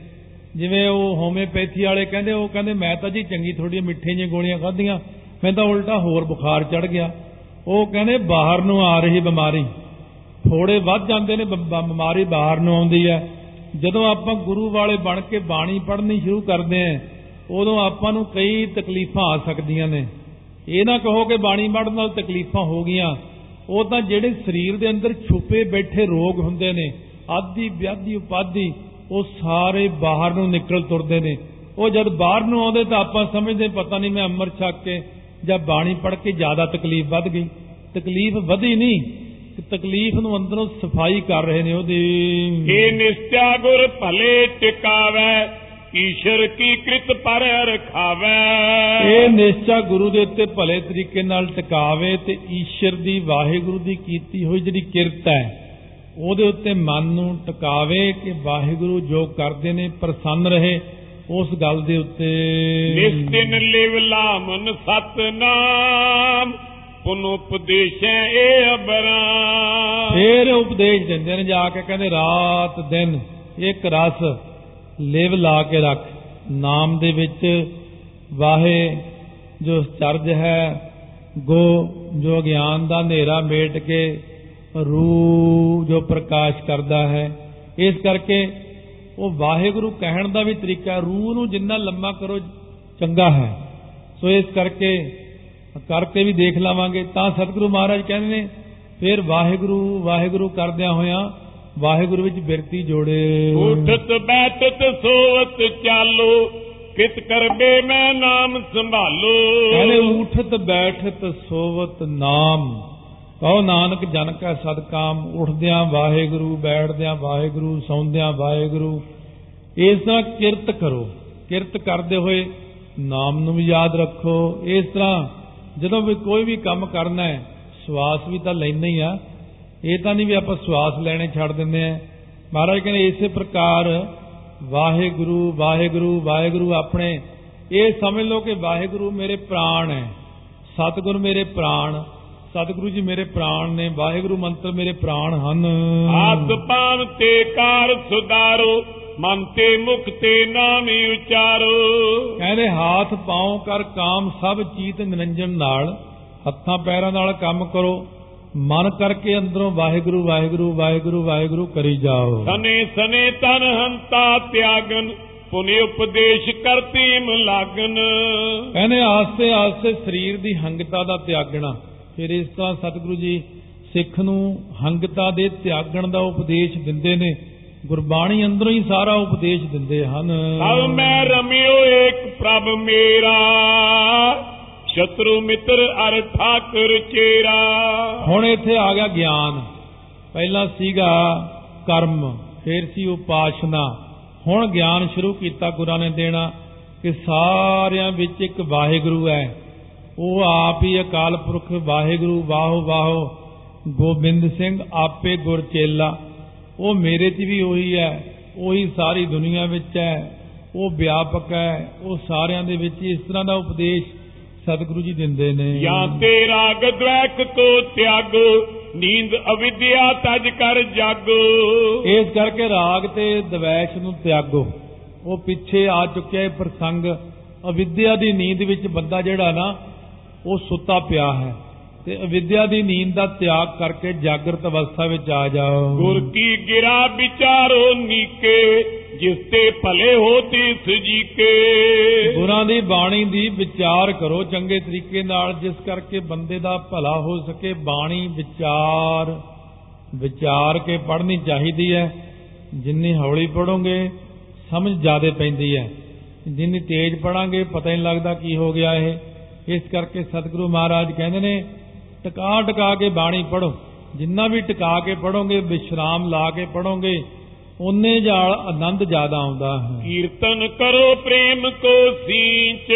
ਜਿਵੇਂ 0.57 0.89
ਉਹ 0.89 1.17
ਹੋਮਿਓਪੈਥੀ 1.17 1.85
ਵਾਲੇ 1.85 2.05
ਕਹਿੰਦੇ, 2.05 2.33
ਉਹ 2.33 2.49
ਕਹਿੰਦੇ, 2.49 2.73
ਮੈਂ 2.73 2.97
ਤਾਂ 2.97 3.11
ਜੀ 3.11 3.23
ਚੰਗੀ 3.23 3.53
ਥੋੜੀਆਂ 3.53 3.83
ਮਿੱਠੀਆਂ 3.83 4.17
ਜਿਹੀਆਂ 4.17 4.31
ਗੋਲੀਆਂ 4.31 4.59
ਖਾਧੀਆਂ 4.59 4.99
ਮੈਂ 5.45 5.53
ਤਾਂ 5.53 5.65
ਉਲਟਾ 5.65 5.99
ਹੋਰ 5.99 6.25
ਬੁਖਾਰ 6.25 6.65
ਚੜ 6.65 6.87
ਗਿਆ। 6.87 7.11
ਉਹ 7.69 7.87
ਕਹਿੰਦੇ, 7.87 8.17
ਬਾਹਰ 8.17 8.63
ਨੂੰ 8.63 8.87
ਆ 8.87 9.01
ਰਹੀ 9.01 9.21
ਬਿਮਾਰੀ। 9.21 9.65
ਥੋੜੇ 10.51 10.79
ਵੱਧ 10.79 11.07
ਜਾਂਦੇ 11.07 11.37
ਨੇ, 11.37 11.45
ਬ- 11.45 11.55
ਬ- 11.55 11.87
ਬਿਮਾਰੀ 11.89 12.25
ਬਾਹਰ 12.25 12.61
ਨੂੰ 12.61 12.77
ਆਉਂਦੀ 12.77 13.07
ਹੈ। 13.07 13.29
ਜਦੋਂ 13.77 14.11
ਆਪਾਂ 14.11 14.35
ਗੁਰੂ 14.35 14.71
ਵਾਲੇ 14.71 14.97
ਬਣ 14.97 15.21
ਕੇ 15.21 15.39
ਬਾਣੀ 15.39 15.79
ਪੜ੍ਹਨੀ 15.79 16.21
ਸ਼ੁਰੂ 16.21 16.41
ਕਰਦੇ 16.41 16.95
ਆਂ 16.95 16.99
ਉਦੋਂ 17.51 17.87
ਆਪਾਂ 17.87 18.13
ਨੂੰ 18.13 18.25
ਕਈ 18.25 18.67
ਤਕਲੀਫਾਂ 18.67 19.25
ਆ 19.25 19.37
ਸਕਦੀਆਂ 19.37 19.89
ਨੇ। 19.89 20.07
ਇਹ 20.69 20.85
ਨਾ 20.87 20.99
ਕਹੋ 20.99 21.25
ਕਿ 21.25 21.37
ਬਾਣੀ 21.37 21.69
ਪੜ੍ਹਨ 21.69 21.95
ਨਾਲ 21.95 22.09
ਤਕਲੀਫਾਂ 22.09 22.65
ਹੋ 22.65 22.85
ਗਈਆਂ। 22.85 23.17
ਉਹ 23.69 23.85
ਤਾਂ 23.85 24.01
ਜਿਹੜੇ 24.01 24.35
ਸਰੀਰ 24.35 24.77
ਦੇ 24.77 24.91
ਅੰਦਰ 24.91 25.13
ਛੁਪੇ 25.13 25.65
ਬੈਠੇ 25.65 26.07
ਰੋਗ 26.07 26.41
ਹੁੰਦੇ 26.41 26.73
ਨੇ, 26.73 26.93
ਆਦੀ 27.31 27.69
ਵਿਆਧੀ 27.69 28.15
ਉਪਾਦੀ, 28.15 28.75
ਉਹ 29.11 29.25
ਸਾਰੇ 29.41 29.89
ਬਾਹਰ 29.89 30.35
ਨੂੰ 30.35 30.51
ਨਿਕਲ 30.51 30.83
ਤੁਰਦੇ 30.83 31.21
ਨੇ। 31.21 31.37
ਉਹ 31.79 31.91
ਜਦ 31.91 32.09
ਬਾਹਰ 32.09 32.41
ਨੂੰ 32.41 32.65
ਆਉਂਦੇ 32.65 32.85
ਤਾਂ 32.85 32.99
ਆਪਾਂ 32.99 33.27
ਸਮਝਦੇ 33.33 33.69
ਪਤਾ 33.69 33.99
ਨਹੀਂ 33.99 34.11
ਮੈਂ 34.11 34.25
ਅੰਮ੍ਰਿਤ 34.25 34.53
ਛਕ 34.59 34.83
ਕੇ 34.85 35.03
ਜਾਂ 35.45 35.59
ਬਾਣੀ 35.59 35.95
ਪੜ੍ਹ 35.95 36.17
ਕੇ 36.17 36.33
ਜ਼ਿਆਦਾ 36.33 36.67
ਤਕਲੀਫ 36.67 37.07
ਵੱਧ 37.07 37.29
ਗਈ। 37.29 37.47
ਤਕਲੀਫ 37.95 38.35
ਵਧੀ 38.35 38.75
ਨਹੀਂ 38.75 39.01
ਤਕਲੀਫ 39.71 40.15
ਨੂੰ 40.15 40.37
ਅੰਦਰੋਂ 40.37 40.67
ਸਫ਼ਾਈ 40.67 41.21
ਕਰ 41.21 41.45
ਰਹੇ 41.45 41.63
ਨੇ 41.63 41.73
ਉਹਦੀ। 41.73 42.01
ਏ 42.71 42.91
ਨਿਸ਼ਚਾ 42.91 43.57
ਗੁਰ 43.57 43.87
ਭਲੇ 43.87 44.47
ਟਿਕਾਵੈ 44.61 45.49
ਈਸ਼ਰ 45.97 46.47
ਕੀ 46.47 46.77
ਕ੍ਰਿਤ 46.77 47.13
ਪਰ 47.13 47.41
ਰਖਾਵੈ? 47.41 49.01
ਇਹ 49.11 49.29
ਨਿਸ਼ਚਾ 49.29 49.81
ਗੁਰੂ 49.81 50.11
ਦੇ 50.11 50.21
ਉੱਤੇ 50.21 50.47
ਭਲੇ 50.47 50.81
ਤਰੀਕੇ 50.81 51.23
ਨਾਲ 51.23 51.47
ਟਿਕਾਵੇ 51.47 52.17
ਤੇ 52.27 52.37
ਈਸ਼ਰ 52.51 52.95
ਦੀ 52.95 53.19
ਵਾਹਿਗੁਰੂ 53.19 53.79
ਦੀ 53.79 53.95
ਕੀਤੀ 53.97 54.45
ਹੋਈ 54.45 54.61
ਜਿਹੜੀ 54.61 54.81
ਕਿਰਤ 54.81 55.29
ਹੈ 55.29 55.63
ਉਹਦੇ 56.19 56.43
ਉੱਤੇ 56.43 56.75
ਮਨ 56.75 57.03
ਨੂੰ 57.03 57.39
ਟਿਕਾਵੇ 57.47 58.13
ਕਿ 58.25 58.33
ਵਾਹਿਗੁਰੂ 58.43 59.01
ਜੋ 59.01 59.27
ਕਰਦੇ 59.27 59.73
ਨੇ 59.73 59.91
ਪ੍ਰਸੰਨ 60.01 60.47
ਰਹੇ। 60.47 60.81
ਉਸ 61.31 61.49
ਗੱਲ 61.61 61.81
ਦੇ 61.83 61.97
ਉੱਤੇ। 61.97 62.27
ਨਿਸਤਿਨ 62.97 63.59
ਲਿਵ 63.63 63.97
ਲਾਮਨ 63.99 64.73
ਸਤਨਾਮ 64.73 66.53
ਪੁਨ 67.05 67.25
ਉਪਦੇਸ਼ੈ 67.25 68.29
ਏ 68.29 68.75
ਅਬਰਾਮ। 68.75 70.15
ਫੇਰ 70.15 70.53
ਉਪਦੇਸ਼ 70.53 71.07
ਦਿੰਦੇ 71.07 71.37
ਨੇ 71.37 71.45
ਜਾ 71.45 71.69
ਕੇ 71.69 71.83
ਕਹਿੰਦੇ 71.83 72.11
ਰਾਤ 72.11 72.81
ਦਿਨ 72.91 73.19
ਇੱਕ 73.59 73.87
ਰਸ 73.87 74.23
ਲਿਵ 75.01 75.35
ਲਾ 75.35 75.63
ਕੇ 75.63 75.81
ਰੱਖ। 75.81 76.05
ਨਾਮ 76.51 76.99
ਦੇ 76.99 77.11
ਵਿੱਚ 77.13 77.67
ਵਾਹੇ 78.33 78.97
ਜੋ 79.63 79.83
ਚਰਜ 79.83 80.31
ਹੈ 80.31 80.93
ਗੋ 81.39 81.89
ਜੋ 82.17 82.41
ਗਿਆਨ 82.43 82.87
ਦਾ 82.89 83.01
ਹਨੇਰਾ 83.01 83.41
ਮੇਟ 83.41 83.79
ਕੇ 83.79 84.21
ਰੂ 84.77 85.85
ਜੋ 85.89 86.01
ਪ੍ਰਕਾਸ਼ 86.01 86.63
ਕਰਦਾ 86.67 87.07
ਹੈ। 87.09 87.31
ਇਸ 87.79 87.95
ਕਰਕੇ 87.95 88.47
ਉਹ 89.19 89.31
ਵਾਹਿਗੁਰੂ 89.31 89.91
ਕਹਿਣ 89.91 90.29
ਦਾ 90.29 90.43
ਵੀ 90.43 90.55
ਤਰੀਕਾ 90.55 90.99
ਰੂਹ 90.99 91.35
ਨੂੰ 91.35 91.51
ਜਿੰਨਾ 91.51 91.77
ਲੰਮਾ 91.77 92.13
ਕਰੋ 92.13 92.39
ਚੰਗਾ 93.01 93.31
ਹੈ। 93.31 93.69
ਸੋ 94.21 94.31
ਇਸ 94.31 94.45
ਕਰਕੇ 94.45 95.19
ਕਰਕੇ 95.89 96.25
ਵੀ 96.25 96.33
ਦੇਖ 96.33 96.59
ਲਵਾਂਗੇ। 96.59 97.07
ਤਾਂ 97.15 97.31
ਸਤਿਗੁਰੂ 97.31 97.69
ਮਹਾਰਾਜ 97.69 98.01
ਕਹਿੰਦੇ 98.01 98.37
ਨੇ 98.37 98.49
ਫਿਰ 99.01 99.21
ਵਾਹਿਗੁਰੂ 99.21 100.03
ਵਾਹਿਗੁਰੂ 100.03 100.49
ਕਰਦਿਆਂ 100.49 100.93
ਹੋਇਆਂ 100.93 101.31
ਵਾਹਿਗੁਰੂ 101.79 102.23
ਵਿੱਚ 102.23 102.39
ਬਿਰਤੀ 102.39 102.83
ਜੋੜੇ। 102.83 103.53
ਉਠਤ 103.55 104.13
ਬੈਠਤ 104.13 105.03
ਸੋਵਤ 105.03 105.85
ਚਾਲੋ 105.85 106.51
ਕਿਤ 106.97 107.19
ਕਰਬੇ 107.19 107.83
ਮੈਂ 107.83 108.15
ਨਾਮ 108.15 108.63
ਸੰਭਾਲੋ। 108.75 109.71
ਕਹਿੰਦੇ 109.71 109.99
ਉਠਤ 109.99 110.55
ਬੈਠਤ 110.55 111.35
ਸੋਵਤ 111.49 112.03
ਨਾਮ। 112.03 112.83
ਕਹੋ 113.41 113.61
ਨਾਨਕ 113.61 114.05
ਜਨ 114.05 114.33
ਕਾ 114.33 114.55
ਸਦਕਾਮ, 114.55 115.33
ਉਠਦਿਆਂ 115.37 115.85
ਵਾਹਿਗੁਰੂ, 115.85 116.57
ਬੈਠਦਿਆਂ 116.57 117.17
ਵਾਹਿਗੁਰੂ, 117.17 117.81
ਸੌਂਦਿਆਂ 117.81 118.33
ਵਾਹਿਗੁਰੂ। 118.33 119.03
ਇਸ 119.77 119.99
ਤਰ੍ਹਾਂ 120.01 120.23
ਕਿਰਤ 120.23 120.71
ਕਰੋ। 120.71 121.11
ਕਿਰਤ 121.49 121.77
ਕਰਦੇ 121.77 122.17
ਹੋਏ 122.17 122.51
ਨਾਮ 122.99 123.39
ਨੂੰ 123.39 123.55
ਵੀ 123.55 123.65
ਯਾਦ 123.65 123.97
ਰੱਖੋ। 123.97 124.61
ਇਸ 124.65 124.87
ਤਰ੍ਹਾਂ 124.95 125.29
ਜਦੋਂ 125.81 126.03
ਵੀ 126.03 126.15
ਕੋਈ 126.15 126.45
ਵੀ 126.45 126.57
ਕੰਮ 126.57 126.87
ਕਰਨਾ 126.87 127.23
ਹੈ, 127.23 127.45
ਸਵਾਸ 127.87 128.21
ਵੀ 128.29 128.39
ਤਾਂ 128.39 128.55
ਲੈਣਾ 128.55 128.87
ਹੀ 128.87 128.99
ਆ। 128.99 129.19
ਇਹ 129.85 129.99
ਤਾਂ 129.99 130.15
ਨਹੀਂ 130.15 130.27
ਵੀ 130.27 130.33
ਆਪਾਂ 130.33 130.57
ਸਵਾਸ 130.57 130.99
ਲੈਣੇ 130.99 131.29
ਛੱਡ 131.35 131.53
ਦਿੰਦੇ 131.53 131.91
ਆ। 131.91 131.99
ਮਹਾਰਾਜ 132.55 132.79
ਕਹਿੰਦੇ 132.79 133.07
ਇਸੇ 133.07 133.29
ਪ੍ਰਕਾਰ 133.29 134.07
ਵਾਹਿਗੁਰੂ 134.63 135.53
ਵਾਹਿਗੁਰੂ 135.53 136.21
ਵਾਹਿਗੁਰੂ 136.21 136.75
ਆਪਣੇ। 136.75 137.21
ਇਹ 137.73 137.93
ਸਮਝ 138.01 138.23
ਲਓ 138.23 138.41
ਕਿ 138.41 138.55
ਵਾਹਿਗੁਰੂ 138.55 139.11
ਮੇਰੇ 139.11 139.37
ਪ੍ਰਾਣ 139.37 139.91
ਹੈ। 139.91 140.09
ਸਤਿਗੁਰ 140.77 141.19
ਮੇਰੇ 141.19 141.45
ਪ੍ਰਾਣ। 141.45 142.03
ਸਤਿਗੁਰੂ 142.57 142.89
ਜੀ 142.89 143.01
ਮੇਰੇ 143.01 143.25
ਪ੍ਰਾਣ 143.25 143.71
ਨੇ 143.71 143.89
ਵਾਹਿਗੁਰੂ 143.95 144.37
ਮੰਤਰ 144.37 144.71
ਮੇਰੇ 144.73 144.93
ਪ੍ਰਾਣ 144.93 145.35
ਹਨ। 145.35 145.65
ਆਤ 146.11 146.53
ਪਾਵ 146.69 147.05
ਤੇ 147.19 147.45
ਕਾਰ 147.45 147.95
ਸੁਧਾਰੋ 148.11 148.85
ਮਨ 149.21 149.45
ਤੇ 149.45 149.77
ਮੁਖ 149.77 150.09
ਤੇ 150.21 150.47
ਨਾਮੀ 150.47 151.05
ਉਚਾਰੋ। 151.13 151.75
ਕਹਿੰਦੇ 152.39 152.69
ਹਾਥ 152.69 153.15
ਪਾਉ 153.15 153.59
ਕਰ 153.59 153.83
ਕਾਮ 153.83 154.31
ਸਭ 154.41 154.63
ਚੀਤ 154.77 155.01
ਨਿਰੰਜਨ 155.01 155.51
ਨਾਲ। 155.51 155.97
ਹੱਥਾਂ 156.49 156.79
ਪੈਰਾਂ 156.79 157.13
ਨਾਲ 157.13 157.33
ਕੰਮ 157.33 157.65
ਕਰੋ 157.65 158.07
ਮਨ 158.57 158.91
ਕਰਕੇ 158.91 159.39
ਅੰਦਰੋਂ 159.39 159.71
ਵਾਹਿਗੁਰੂ 159.71 160.23
ਵਾਹਿਗੁਰੂ 160.27 160.73
ਵਾਹਿਗੁਰੂ 160.73 161.23
ਵਾਹਿਗੁਰੂ 161.23 161.67
ਕਰੀ 161.67 161.97
ਜਾਓ। 161.97 162.45
ਸਨੇ 162.45 162.85
ਸਨੇ 162.97 163.31
ਤਨ 163.31 163.63
ਹੰਤਾ 163.81 164.39
ਤਿਆਗਨ 164.53 165.11
ਪੁਨਿ 165.51 165.81
ਉਪਦੇਸ਼ 165.81 166.51
ਕਰਤੀਮ 166.65 167.31
ਲਾਗਨ। 167.31 167.95
ਕਹਿੰਦੇ 168.73 169.01
ਆਸਤੇ 169.01 169.53
ਆਸਤੇ 169.53 169.93
ਸਰੀਰ 169.93 170.37
ਦੀ 170.37 170.55
ਹੰਗਤਾ 170.55 171.03
ਦਾ 171.05 171.17
ਤਿਆਗਣਾ 171.17 171.75
ਫਿਰ 172.17 172.31
ਇਸ 172.31 172.49
ਤਰ੍ਹਾਂ 172.49 172.75
ਸਤਿਗੁਰੂ 172.75 173.15
ਜੀ 173.15 173.43
ਸਿੱਖ 173.93 174.21
ਨੂੰ 174.21 174.63
ਹੰਗਤਾ 174.85 175.31
ਦੇ 175.31 175.49
ਤਿਆਗਣ 175.49 176.09
ਦਾ 176.09 176.19
ਉਪਦੇਸ਼ 176.19 176.79
ਦਿੰਦੇ 176.79 177.17
ਨੇ 177.17 177.37
ਗੁਰਬਾਣੀ 177.87 178.45
ਅੰਦਰੋਂ 178.45 178.73
ਹੀ 178.73 178.85
ਸਾਰਾ 178.89 179.13
ਉਪਦੇਸ਼ 179.13 179.63
ਦਿੰਦੇ 179.63 180.07
ਹਨ। 180.07 180.33
ਸਭ 180.59 180.91
ਮੈਂ 180.91 181.25
ਰਮਿਓ 181.25 181.85
ਏਕ 181.85 182.39
ਪ੍ਰਭ 182.39 182.63
ਮੇਰਾ 182.63 183.39
ਸ਼ਤਰੂ 184.87 185.41
ਮਿੱਤਰ 185.41 185.95
ਅਰ 186.09 186.21
ਠਾਕੁਰ 186.21 186.99
ਚੇਰਾ। 186.99 187.55
ਹੁਣ 188.27 188.47
ਇੱਥੇ 188.47 188.77
ਆ 188.77 188.95
ਗਿਆ 188.95 189.07
ਗਿਆਨ। 189.07 189.63
ਪਹਿਲਾਂ 190.33 190.67
ਸੀਗਾ 190.79 191.13
ਕਰਮ 191.87 192.39
ਫਿਰ 192.65 192.87
ਸੀ 192.95 193.07
ਉਪਾਸ਼ਨਾ। 193.07 193.99
ਹੁਣ 194.47 194.67
ਗਿਆਨ 194.67 195.09
ਸ਼ੁਰੂ 195.15 195.33
ਕੀਤਾ 195.33 195.71
ਗੁਰਾਂ 195.71 195.99
ਨੇ 195.99 196.11
ਦੇਣਾ 196.11 196.53
ਕਿ 197.03 197.13
ਸਾਰਿਆਂ 197.13 198.13
ਵਿੱਚ 198.13 198.41
ਇੱਕ 198.41 198.61
ਵਾਹਿਗੁਰੂ 198.61 199.29
ਹੈ। 199.29 199.55
ਉਹ 200.19 200.43
ਆਪ 200.45 200.83
ਹੀ 200.83 201.01
ਅਕਾਲ 201.01 201.37
ਪੁਰਖ 201.37 201.73
ਵਾਹਿਗੁਰੂ 201.73 202.43
ਵਾਹੋ 202.47 202.81
ਵਾਹੋ 202.81 203.37
ਗੋਬਿੰਦ 203.89 204.53
ਸਿੰਘ 204.53 204.79
ਆਪੇ 204.93 205.37
ਗੁਰ 205.37 205.61
ਚੇਲਾ। 205.61 206.19
ਉਹ 206.81 206.95
ਮੇਰੇ 206.95 207.31
'ਚ 207.31 207.37
ਵੀ 207.37 207.61
ਉਹੀ 207.63 207.97
ਹੈ 207.97 208.25
ਉਹੀ 208.59 208.91
ਸਾਰੀ 208.97 209.27
ਦੁਨੀਆ 209.27 209.65
ਵਿੱਚ 209.65 209.97
ਹੈ 209.97 210.39
ਉਹ 210.77 210.91
ਵਿਆਪਕ 210.91 211.53
ਹੈ 211.53 211.93
ਉਹ 212.03 212.19
ਸਾਰਿਆਂ 212.29 212.65
ਦੇ 212.65 212.77
ਵਿੱਚ 212.77 212.95
ਇਸ 213.03 213.19
ਤਰ੍ਹਾਂ 213.21 213.45
ਦਾ 213.45 213.55
ਉਪਦੇਸ਼ 213.55 214.05
ਸਤਿਗੁਰੂ 214.63 215.01
ਜੀ 215.01 215.13
ਦਿੰਦੇ 215.13 215.53
ਨੇ। 215.53 215.81
ਜਾਂ 215.81 216.09
ਤੇ 216.09 216.49
ਰਾਗ 216.49 216.81
ਦ્વੈਕ 216.81 217.43
ਕੋ 217.43 217.81
ਤਿਆਗੋ 217.81 218.67
ਨੀਂਦ 218.97 219.35
ਅਵਿਦਿਆ 219.35 220.13
ਤਜ 220.13 220.49
ਕਰ 220.49 220.83
ਜਾਗੋ। 220.83 222.05
ਇਸ 222.05 222.29
ਕਰਕੇ 222.29 222.69
ਰਾਗ 222.69 223.07
ਤੇ 223.07 223.43
ਦਵੈਸ਼ 223.51 223.99
ਨੂੰ 223.99 224.15
ਤਿਆਗੋ। 224.25 224.67
ਉਹ 225.25 225.39
ਪਿੱਛੇ 225.39 225.89
ਆ 225.89 226.07
ਚੁੱਕਿਆ 226.07 226.43
ਇਹ 226.43 226.49
ਪ੍ਰਸੰਗ। 226.49 227.05
ਅਵਿਦਿਆ 227.69 228.17
ਦੀ 228.17 228.33
ਨੀਂਦ 228.33 228.63
ਵਿੱਚ 228.63 228.87
ਬੰਦਾ 228.87 229.23
ਜਿਹੜਾ 229.23 229.53
ਨਾ 229.53 229.77
ਉਹ 230.47 230.59
ਸੁੱਤਾ 230.59 230.99
ਪਿਆ 230.99 231.33
ਹੈ 231.33 231.55
ਤੇ 232.07 232.17
ਅਵਿਦਿਆ 232.17 232.67
ਦੀ 232.67 232.83
ਨੀਂਦ 232.83 233.15
ਦਾ 233.15 233.27
ਤਿਆਗ 233.27 233.69
ਕਰਕੇ 233.79 234.13
ਜਾਗਰਤ 234.13 234.67
ਅਵਸਥਾ 234.67 235.07
ਵਿੱਚ 235.07 235.31
ਆ 235.31 235.49
ਜਾਓ। 235.49 235.97
ਗੁਰ 235.97 236.21
ਕੀ 236.31 236.57
ਗਿਰਾ 236.69 237.07
ਵਿਚਾਰੋ 237.07 237.95
ਨੀਕੇ 237.95 238.83
ਜਿਸ 239.21 239.39
ਤੇ 239.53 239.71
ਭਲੇ 239.71 240.15
ਹੋਤੀ 240.15 240.73
ਸਜੀ 240.75 241.23
ਕੇ 241.23 242.33
ਗੁਰਾਂ 242.35 242.65
ਦੀ 242.65 242.81
ਬਾਣੀ 242.81 243.25
ਦੀ 243.25 243.49
ਵਿਚਾਰ 243.49 244.13
ਕਰੋ 244.13 244.45
ਚੰਗੇ 244.45 244.81
ਤਰੀਕੇ 244.81 245.23
ਨਾਲ 245.23 245.55
ਜਿਸ 245.55 245.75
ਕਰਕੇ 245.87 246.21
ਬੰਦੇ 246.21 246.59
ਦਾ 246.59 246.77
ਭਲਾ 246.79 247.21
ਹੋ 247.21 247.39
ਸਕੇ। 247.39 247.73
ਬਾਣੀ 247.73 248.27
ਵਿਚਾਰ 248.27 249.41
ਵਿਚਾਰ 250.15 250.79
ਕੇ 250.79 250.97
ਪੜ੍ਹਨੀ 250.97 251.37
ਚਾਹੀਦੀ 251.37 251.93
ਹੈ। 251.93 252.15
ਜਿੰਨੀ 252.75 253.15
ਹੌਲੀ 253.17 253.47
ਪੜੋਗੇ 253.47 254.11
ਸਮਝ 254.71 254.93
ਜ਼ਿਆਦੇ 254.93 255.31
ਪੈਂਦੀ 255.31 255.77
ਹੈ। 255.77 255.91
ਜਿੰਨੀ 256.49 256.81
ਤੇਜ਼ 256.81 257.21
ਪੜਾਂਗੇ 257.23 257.65
ਪਤਾ 257.65 257.91
ਹੀ 257.91 257.95
ਨਹੀਂ 257.95 258.05
ਲੱਗਦਾ 258.05 258.35
ਕੀ 258.35 258.57
ਹੋ 258.57 258.73
ਗਿਆ 258.73 258.95
ਇਹ। 258.95 259.15
ਇਸ 259.69 259.83
ਕਰਕੇ 259.83 260.25
ਸਤਿਗੁਰੂ 260.25 260.69
ਮਹਾਰਾਜ 260.69 261.13
ਕਹਿੰਦੇ 261.13 261.41
ਨੇ 261.41 261.65
ਟਿਕਾ 262.25 262.63
ਟਿਕਾ 262.63 262.95
ਕੇ 262.95 263.09
ਬਾਣੀ 263.09 263.45
ਪੜੋ 263.51 263.75
ਜਿੰਨਾ 264.17 264.47
ਵੀ 264.47 264.61
ਟਿਕਾ 264.61 265.01
ਕੇ 265.01 265.15
ਪੜੋਗੇ 265.15 265.61
ਵਿਸ਼ਰਾਮ 265.61 266.29
ਲਾ 266.29 266.51
ਕੇ 266.51 266.67
ਪੜੋਗੇ 266.75 267.23
ਉਨੇ 267.81 268.21
ਜਾਲ 268.21 268.53
ਆਨੰਦ 268.53 269.05
ਜ਼ਿਆਦਾ 269.05 269.37
ਆਉਂਦਾ 269.37 269.83
ਹੈ। 269.83 270.05
ਕੀਰਤਨ 270.05 270.69
ਕਰੋ 270.69 271.15
ਪ੍ਰੇਮ 271.15 271.71
ਕੋ 271.71 272.11
ਸੀਂਚ 272.27 272.93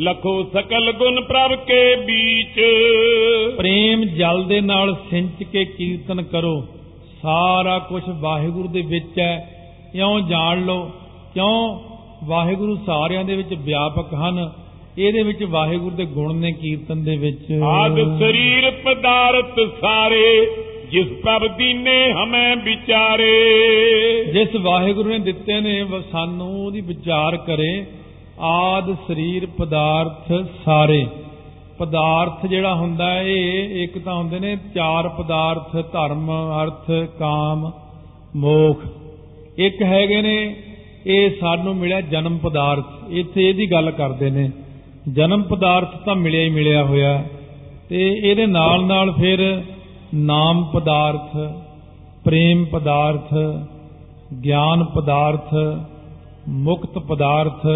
ਲਖੋ 0.00 0.42
ਸਕਲ 0.42 0.92
ਗੁਣ 0.92 1.20
ਪ੍ਰਭ 1.20 1.54
ਕੇ 1.54 1.96
ਬੀਚ। 1.96 2.60
ਪ੍ਰੇਮ 3.56 4.04
ਜਲ 4.04 4.44
ਦੇ 4.44 4.60
ਨਾਲ 4.60 4.96
ਸਿੰਚ 5.10 5.42
ਕੇ 5.42 5.64
ਕੀਰਤਨ 5.64 6.22
ਕਰੋ। 6.22 6.66
ਸਾਰਾ 7.22 7.78
ਕੁਝ 7.78 8.02
ਵਾਹਿਗੁਰੂ 8.08 8.68
ਦੇ 8.68 8.80
ਵਿੱਚ 8.80 9.18
ਹੈ। 9.18 9.50
ਇਉਂ 9.94 10.20
ਜਾਣ 10.20 10.64
ਲਓ 10.64 10.90
ਕਿਉਂ? 11.34 11.80
ਵਾਹਿਗੁਰੂ 12.24 12.76
ਸਾਰਿਆਂ 12.86 13.24
ਦੇ 13.24 13.36
ਵਿੱਚ 13.36 13.54
ਵਿਆਪਕ 13.54 14.14
ਹਨ। 14.14 14.52
ਇਹਦੇ 14.98 15.22
ਵਿੱਚ 15.22 15.42
ਵਾਹਿਗੁਰੂ 15.44 15.96
ਦੇ 15.96 16.04
ਗੁਣ 16.04 16.34
ਨੇ 16.34 16.50
ਕੀਰਤਨ 16.52 17.02
ਦੇ 17.04 17.16
ਵਿੱਚ। 17.16 17.46
ਆਦ 17.62 17.96
ਸਰੀਰ 18.18 18.70
ਪਦਾਰਥ 18.84 19.58
ਸਾਰੇ 19.80 20.46
ਜਿਸ 20.90 21.06
ਪ੍ਰਭ 21.22 21.46
ਦੀਨੇ 21.56 22.12
ਹਮੇ 22.12 22.54
ਵਿਚਾਰੇ। 22.54 23.32
ਜਿਸ 24.32 24.54
ਵਾਹਿਗੁਰੂ 24.60 25.08
ਨੇ 25.08 25.18
ਦਿੱਤੇ 25.18 25.60
ਨੇ 25.60 25.84
ਸਾਨੂੰ 26.12 26.48
ਉਹਦੀ 26.64 26.80
ਵਿਚਾਰ 26.80 27.36
ਕਰੇ। 27.36 27.84
ਆਦ 28.40 28.94
ਸਰੀਰ 29.08 29.46
ਪਦਾਰਥ 29.58 30.32
ਸਾਰੇ। 30.64 31.06
ਪਦਾਰਥ 31.78 32.46
ਜਿਹੜਾ 32.46 32.74
ਹੁੰਦਾ 32.74 33.20
ਇਹ 33.20 33.84
ਇੱਕ 33.84 33.98
ਤਾਂ 33.98 34.14
ਹੁੰਦੇ 34.14 34.38
ਨੇ 34.38 34.56
ਚਾਰ 34.74 35.08
ਪਦਾਰਥ 35.08 35.72
ਧਰਮ 35.92 36.30
ਅਰਥ 36.62 36.90
ਕਾਮ 37.18 37.70
ਮੋਖ। 38.36 38.82
ਇੱਕ 39.58 39.82
ਹੈਗੇ 39.82 40.20
ਨੇ 40.22 40.56
ਇਹ 41.06 41.30
ਸਾਨੂੰ 41.40 41.76
ਮਿਲਿਆ 41.76 42.00
ਜਨਮ 42.00 42.38
ਪਦਾਰਥ। 42.38 42.86
ਇੱਥੇ 43.10 43.48
ਇਹਦੀ 43.48 43.70
ਗੱਲ 43.72 43.90
ਕਰਦੇ 43.90 44.30
ਨੇ। 44.30 44.50
ਜਨਮ 45.12 45.42
ਪਦਾਰਥ 45.42 45.96
ਤਾਂ 45.96 46.14
ਮਿਲਿਆ 46.14 46.44
ਹੀ 46.44 46.50
ਮਿਲਿਆ 46.50 46.84
ਹੋਇਆ। 46.84 47.24
ਤੇ 47.88 48.20
ਇਹਦੇ 48.24 48.46
ਨਾਲ 48.46 48.84
ਨਾਲ 48.84 49.12
ਫਿਰ 49.12 49.62
ਨਾਮ 50.14 50.64
ਪਦਾਰਥ 50.64 51.36
ਪ੍ਰੇਮ 52.24 52.64
ਪਦਾਰਥ 52.64 53.34
ਗਿਆਨ 54.44 54.84
ਪਦਾਰਥ 54.84 55.54
ਮੁਕਤ 56.48 56.98
ਪਦਾਰਥ 56.98 57.66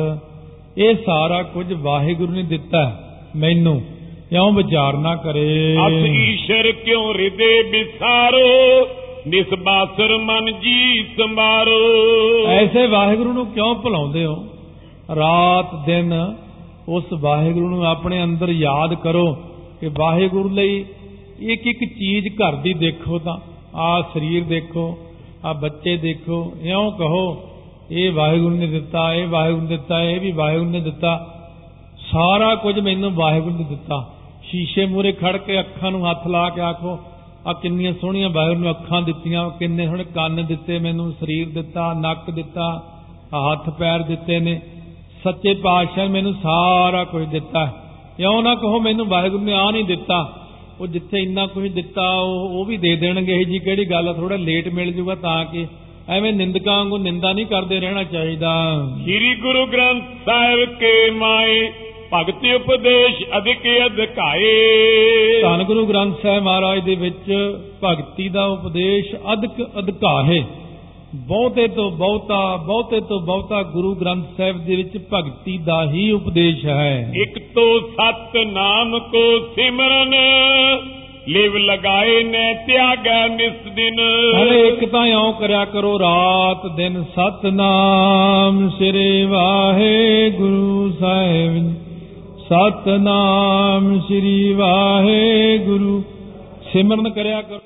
ਇਹ 0.78 0.94
ਸਾਰਾ 1.06 1.42
ਕੁਝ 1.42 1.72
ਵਾਹਿਗੁਰੂ 1.72 2.32
ਨੇ 2.32 2.42
ਦਿੱਤਾ 2.42 3.00
ਮੈਨੂੰ 3.36 3.82
ਕਿਉਂ 4.30 4.52
ਵਿਚਾਰਨਾ 4.52 5.16
ਕਰੇ। 5.16 5.76
ਅਸ 5.88 6.06
ਈਸ਼ਰ 6.06 6.72
ਕਿਉ 6.72 7.12
ਹਿਰਦੇ 7.12 7.62
ਵਿਸਾਰੋ? 7.62 8.88
ਨਿਸਬਾਸਰ 9.26 10.18
ਮਨ 10.18 10.60
ਜੀ 10.60 11.02
ਸੰਭਾਰੋ 11.02 12.46
ਐਸੇ 12.46 12.86
ਵਾਹਿਗੁਰੂ 12.86 13.32
ਨੂੰ 13.32 13.46
ਕਿਉਂ 13.46 13.74
ਭੁਲਾਉਂਦੇ 13.74 14.24
ਹੋ? 14.24 14.46
ਰਾਤ 15.16 15.86
ਦਿਨ 15.86 16.36
ਉਸ 16.88 17.04
ਵਾਹਿਗੁਰੂ 17.14 17.68
ਨੂੰ 17.68 17.86
ਆਪਣੇ 17.86 18.24
ਅੰਦਰ 18.24 18.48
ਯਾਦ 18.48 18.94
ਕਰੋ 18.94 19.36
ਕਿ 19.80 19.90
ਵਾਹਿਗੁਰੂ 19.98 20.48
ਲਈ 20.48 20.84
ਇੱਕ 21.38 21.66
ਇੱਕ 21.66 21.98
ਚੀਜ਼ 21.98 22.28
ਘਰ 22.28 22.56
ਦੀ 22.56 22.72
ਦੇਖੋ 22.72 23.18
ਤਾਂ, 23.18 23.38
ਆ 23.76 24.02
ਸਰੀਰ 24.02 24.44
ਦੇਖੋ, 24.44 24.98
ਆ 25.44 25.52
ਬੱਚੇ 25.52 25.96
ਦੇਖੋ, 25.96 26.52
ਇਉਂ 26.62 26.92
ਕਹੋ, 26.92 27.42
ਇਹ 27.90 28.12
ਵਾਹਿਗੁਰੂ 28.12 28.56
ਨੇ 28.56 28.66
ਦਿੱਤਾ, 28.66 29.14
ਇਹ 29.14 29.28
ਵਾਹਿਗੁਰੂ 29.28 29.62
ਨੇ 29.62 29.68
ਦਿੱਤਾ, 29.68 30.02
ਇਹ 30.02 30.20
ਵੀ 30.20 30.32
ਵਾਹਿਗੁਰੂ 30.32 30.70
ਨੇ 30.70 30.80
ਦਿੱਤਾ। 30.80 31.34
ਸਾਰਾ 32.12 32.54
ਕੁਝ 32.54 32.80
ਮੈਨੂੰ 32.80 33.14
ਵਾਹਿਗੁਰੂ 33.14 33.54
ਨੇ 33.54 33.64
ਦਿੱਤਾ। 33.64 34.14
ਸ਼ੀਸ਼ੇ 34.42 34.86
ਮੂਰੇ 34.86 35.12
ਖੜ 35.12 35.36
ਕੇ 35.36 35.60
ਅੱਖਾਂ 35.60 35.90
ਨੂੰ 35.90 36.10
ਹੱਥ 36.10 36.26
ਲਾ 36.26 36.48
ਕੇ 36.48 36.60
ਆਖੋ, 36.60 36.98
ਆ 37.46 37.52
ਕਿੰਨੀਆਂ 37.52 37.92
ਸੋਹਣੀਆਂ 38.00 38.30
ਵਾਹਿਗੁਰੂ 38.30 38.60
ਨੇ 38.60 38.70
ਅੱਖਾਂ 38.70 39.02
ਦਿੱਤੀਆਂ, 39.02 39.50
ਕਿੰਨੇ 39.50 39.86
ਸੋਹਣੇ 39.86 40.04
ਕੰਨ 40.04 40.46
ਦਿੱਤੇ 40.46 40.78
ਮੈਨੂੰ, 40.78 41.12
ਸਰੀਰ 41.12 41.48
ਦਿੱਤਾ, 41.48 41.94
ਨੱਕ 41.94 42.30
ਦਿੱਤਾ 42.30 42.82
ਆਹ 43.34 43.52
ਹੱਥ 43.52 43.70
ਪੈਰ 43.70 44.02
ਦਿੱਤੇ 44.02 44.38
ਨੇ। 44.38 44.60
ਸੱਚੇ 45.24 45.54
ਪਾਤਸ਼ਾਹ 45.54 46.08
ਮੈਨੂੰ 46.08 46.32
ਸਾਰਾ 46.32 47.04
ਕੁਝ 47.04 47.24
ਦਿੱਤਾ। 47.24 47.72
ਇਉਂ 48.20 48.42
ਨਾ 48.42 48.54
ਕਹੋ 48.54 48.80
ਮੈਨੂੰ 48.80 49.06
ਵਾਹਿਗੁਰੂ 49.06 49.44
ਨੇ 49.44 49.52
ਆ 49.52 49.70
ਨਹੀਂ 49.70 49.84
ਦਿੱਤਾ। 49.84 50.32
ਉਹ 50.80 50.86
ਜਿੱਥੇ 50.86 51.22
ਇੰਨਾ 51.22 51.46
ਕੁਝ 51.46 51.70
ਦਿੱਤਾ 51.72 52.10
ਉਹ 52.18 52.58
ਉਹ 52.58 52.64
ਵੀ 52.64 52.76
ਦੇ 52.76 52.96
ਦੇਣਗੇ। 52.96 53.32
ਇਹ 53.32 53.46
ਜੀ 53.46 53.58
ਕਿਹੜੀ 53.58 53.84
ਗੱਲ 53.84 54.14
ਥੋੜਾ 54.14 54.36
ਲੇਟ 54.36 54.68
ਮਿਲ 54.68 54.92
ਜੂਗਾ 54.92 55.14
ਤਾਂ 55.14 55.44
ਕਿ 55.44 55.66
ਐਵੇਂ 56.08 56.32
ਨਿੰਦਕਾਂ 56.32 56.76
ਵਾਂਗੂ 56.76 56.98
ਨਿੰਦਾ 56.98 57.32
ਨਹੀਂ 57.32 57.46
ਕਰਦੇ 57.46 57.80
ਰਹਿਣਾ 57.80 58.04
ਚਾਹੀਦਾ। 58.04 58.52
ਸ੍ਰੀ 59.02 59.34
ਗੁਰੂ 59.34 59.66
ਗ੍ਰੰਥ 59.66 60.04
ਸਾਹਿਬ 60.26 60.68
ਕੇ 60.78 61.10
ਮਾਏ 61.10 61.70
ਭਗਤੀ 62.14 62.52
ਉਪਦੇਸ਼ 62.54 63.22
ਅਧਿਕ 63.36 63.66
ਅਧਿਕਾਏ। 63.86 64.52
ਧੰਨ 65.42 65.64
ਗੁਰੂ 65.64 65.86
ਗ੍ਰੰਥ 65.86 66.22
ਸਾਹਿਬ 66.22 66.42
ਮਹਾਰਾਜ 66.42 66.80
ਦੇ 66.80 66.94
ਵਿੱਚ 66.94 67.32
ਭਗਤੀ 67.84 68.28
ਦਾ 68.28 68.44
ਉਪਦੇਸ਼ 68.44 69.14
ਅਧਿਕ 69.32 69.78
ਅਧਿਕਾ 69.78 70.22
ਹੈ 70.24 70.44
ਬਹੁਤੇ 71.14 71.68
ਤੋਂ 71.68 71.90
ਬਹੁਤਾ 71.90 72.56
ਬਹੁਤੇ 72.56 73.00
ਤੋਂ 73.00 73.20
ਬਹੁਤਾ 73.20 73.62
ਗੁਰੂ 73.62 73.94
ਗ੍ਰੰਥ 73.94 74.24
ਸਾਹਿਬ 74.36 74.64
ਦੇ 74.64 74.76
ਵਿੱਚ 74.76 74.98
ਭਗਤੀ 75.14 75.58
ਦਾ 75.58 75.90
ਹੀ 75.90 76.10
ਉਪਦੇਸ਼ 76.10 76.66
ਹੈ। 76.66 77.12
ਇਕ 77.16 77.38
ਤੋਂ 77.54 77.80
ਸਤ 77.80 78.36
ਨਾਮ 78.36 78.98
ਕੋ 78.98 79.38
ਸਿਮਰਨ 79.38 80.14
ਲਿਵ 81.28 81.56
ਲਗਾਏ 81.56 82.22
ਨੇ 82.24 82.54
ਤਿਆਗੈ 82.66 83.28
ਨਿਸ 83.28 83.72
ਦਿਨ। 83.74 84.00
ਹਰੇ 84.36 84.68
ਇੱਕ 84.68 84.84
ਤਾਂ 84.84 85.06
ਇਉਂ 85.06 85.32
ਕਰਿਆ 85.32 85.64
ਕਰੋ 85.64 85.98
ਰਾਤ 85.98 86.66
ਦਿਨ 86.76 87.04
ਸਤਨਾਮ 87.16 88.68
ਸ੍ਰੀ 88.70 89.22
ਵਾਹਿਗੁਰੂ 89.22 90.92
ਸਾਹਿਬ 91.00 91.74
ਸਤਨਾਮ 92.44 94.00
ਸ੍ਰੀ 94.00 94.52
ਵਾਹਿਗੁਰੂ 94.52 96.02
ਸਿਮਰਨ 96.72 97.10
ਕਰਿਆ 97.10 97.42
ਕਰੋ। 97.42 97.58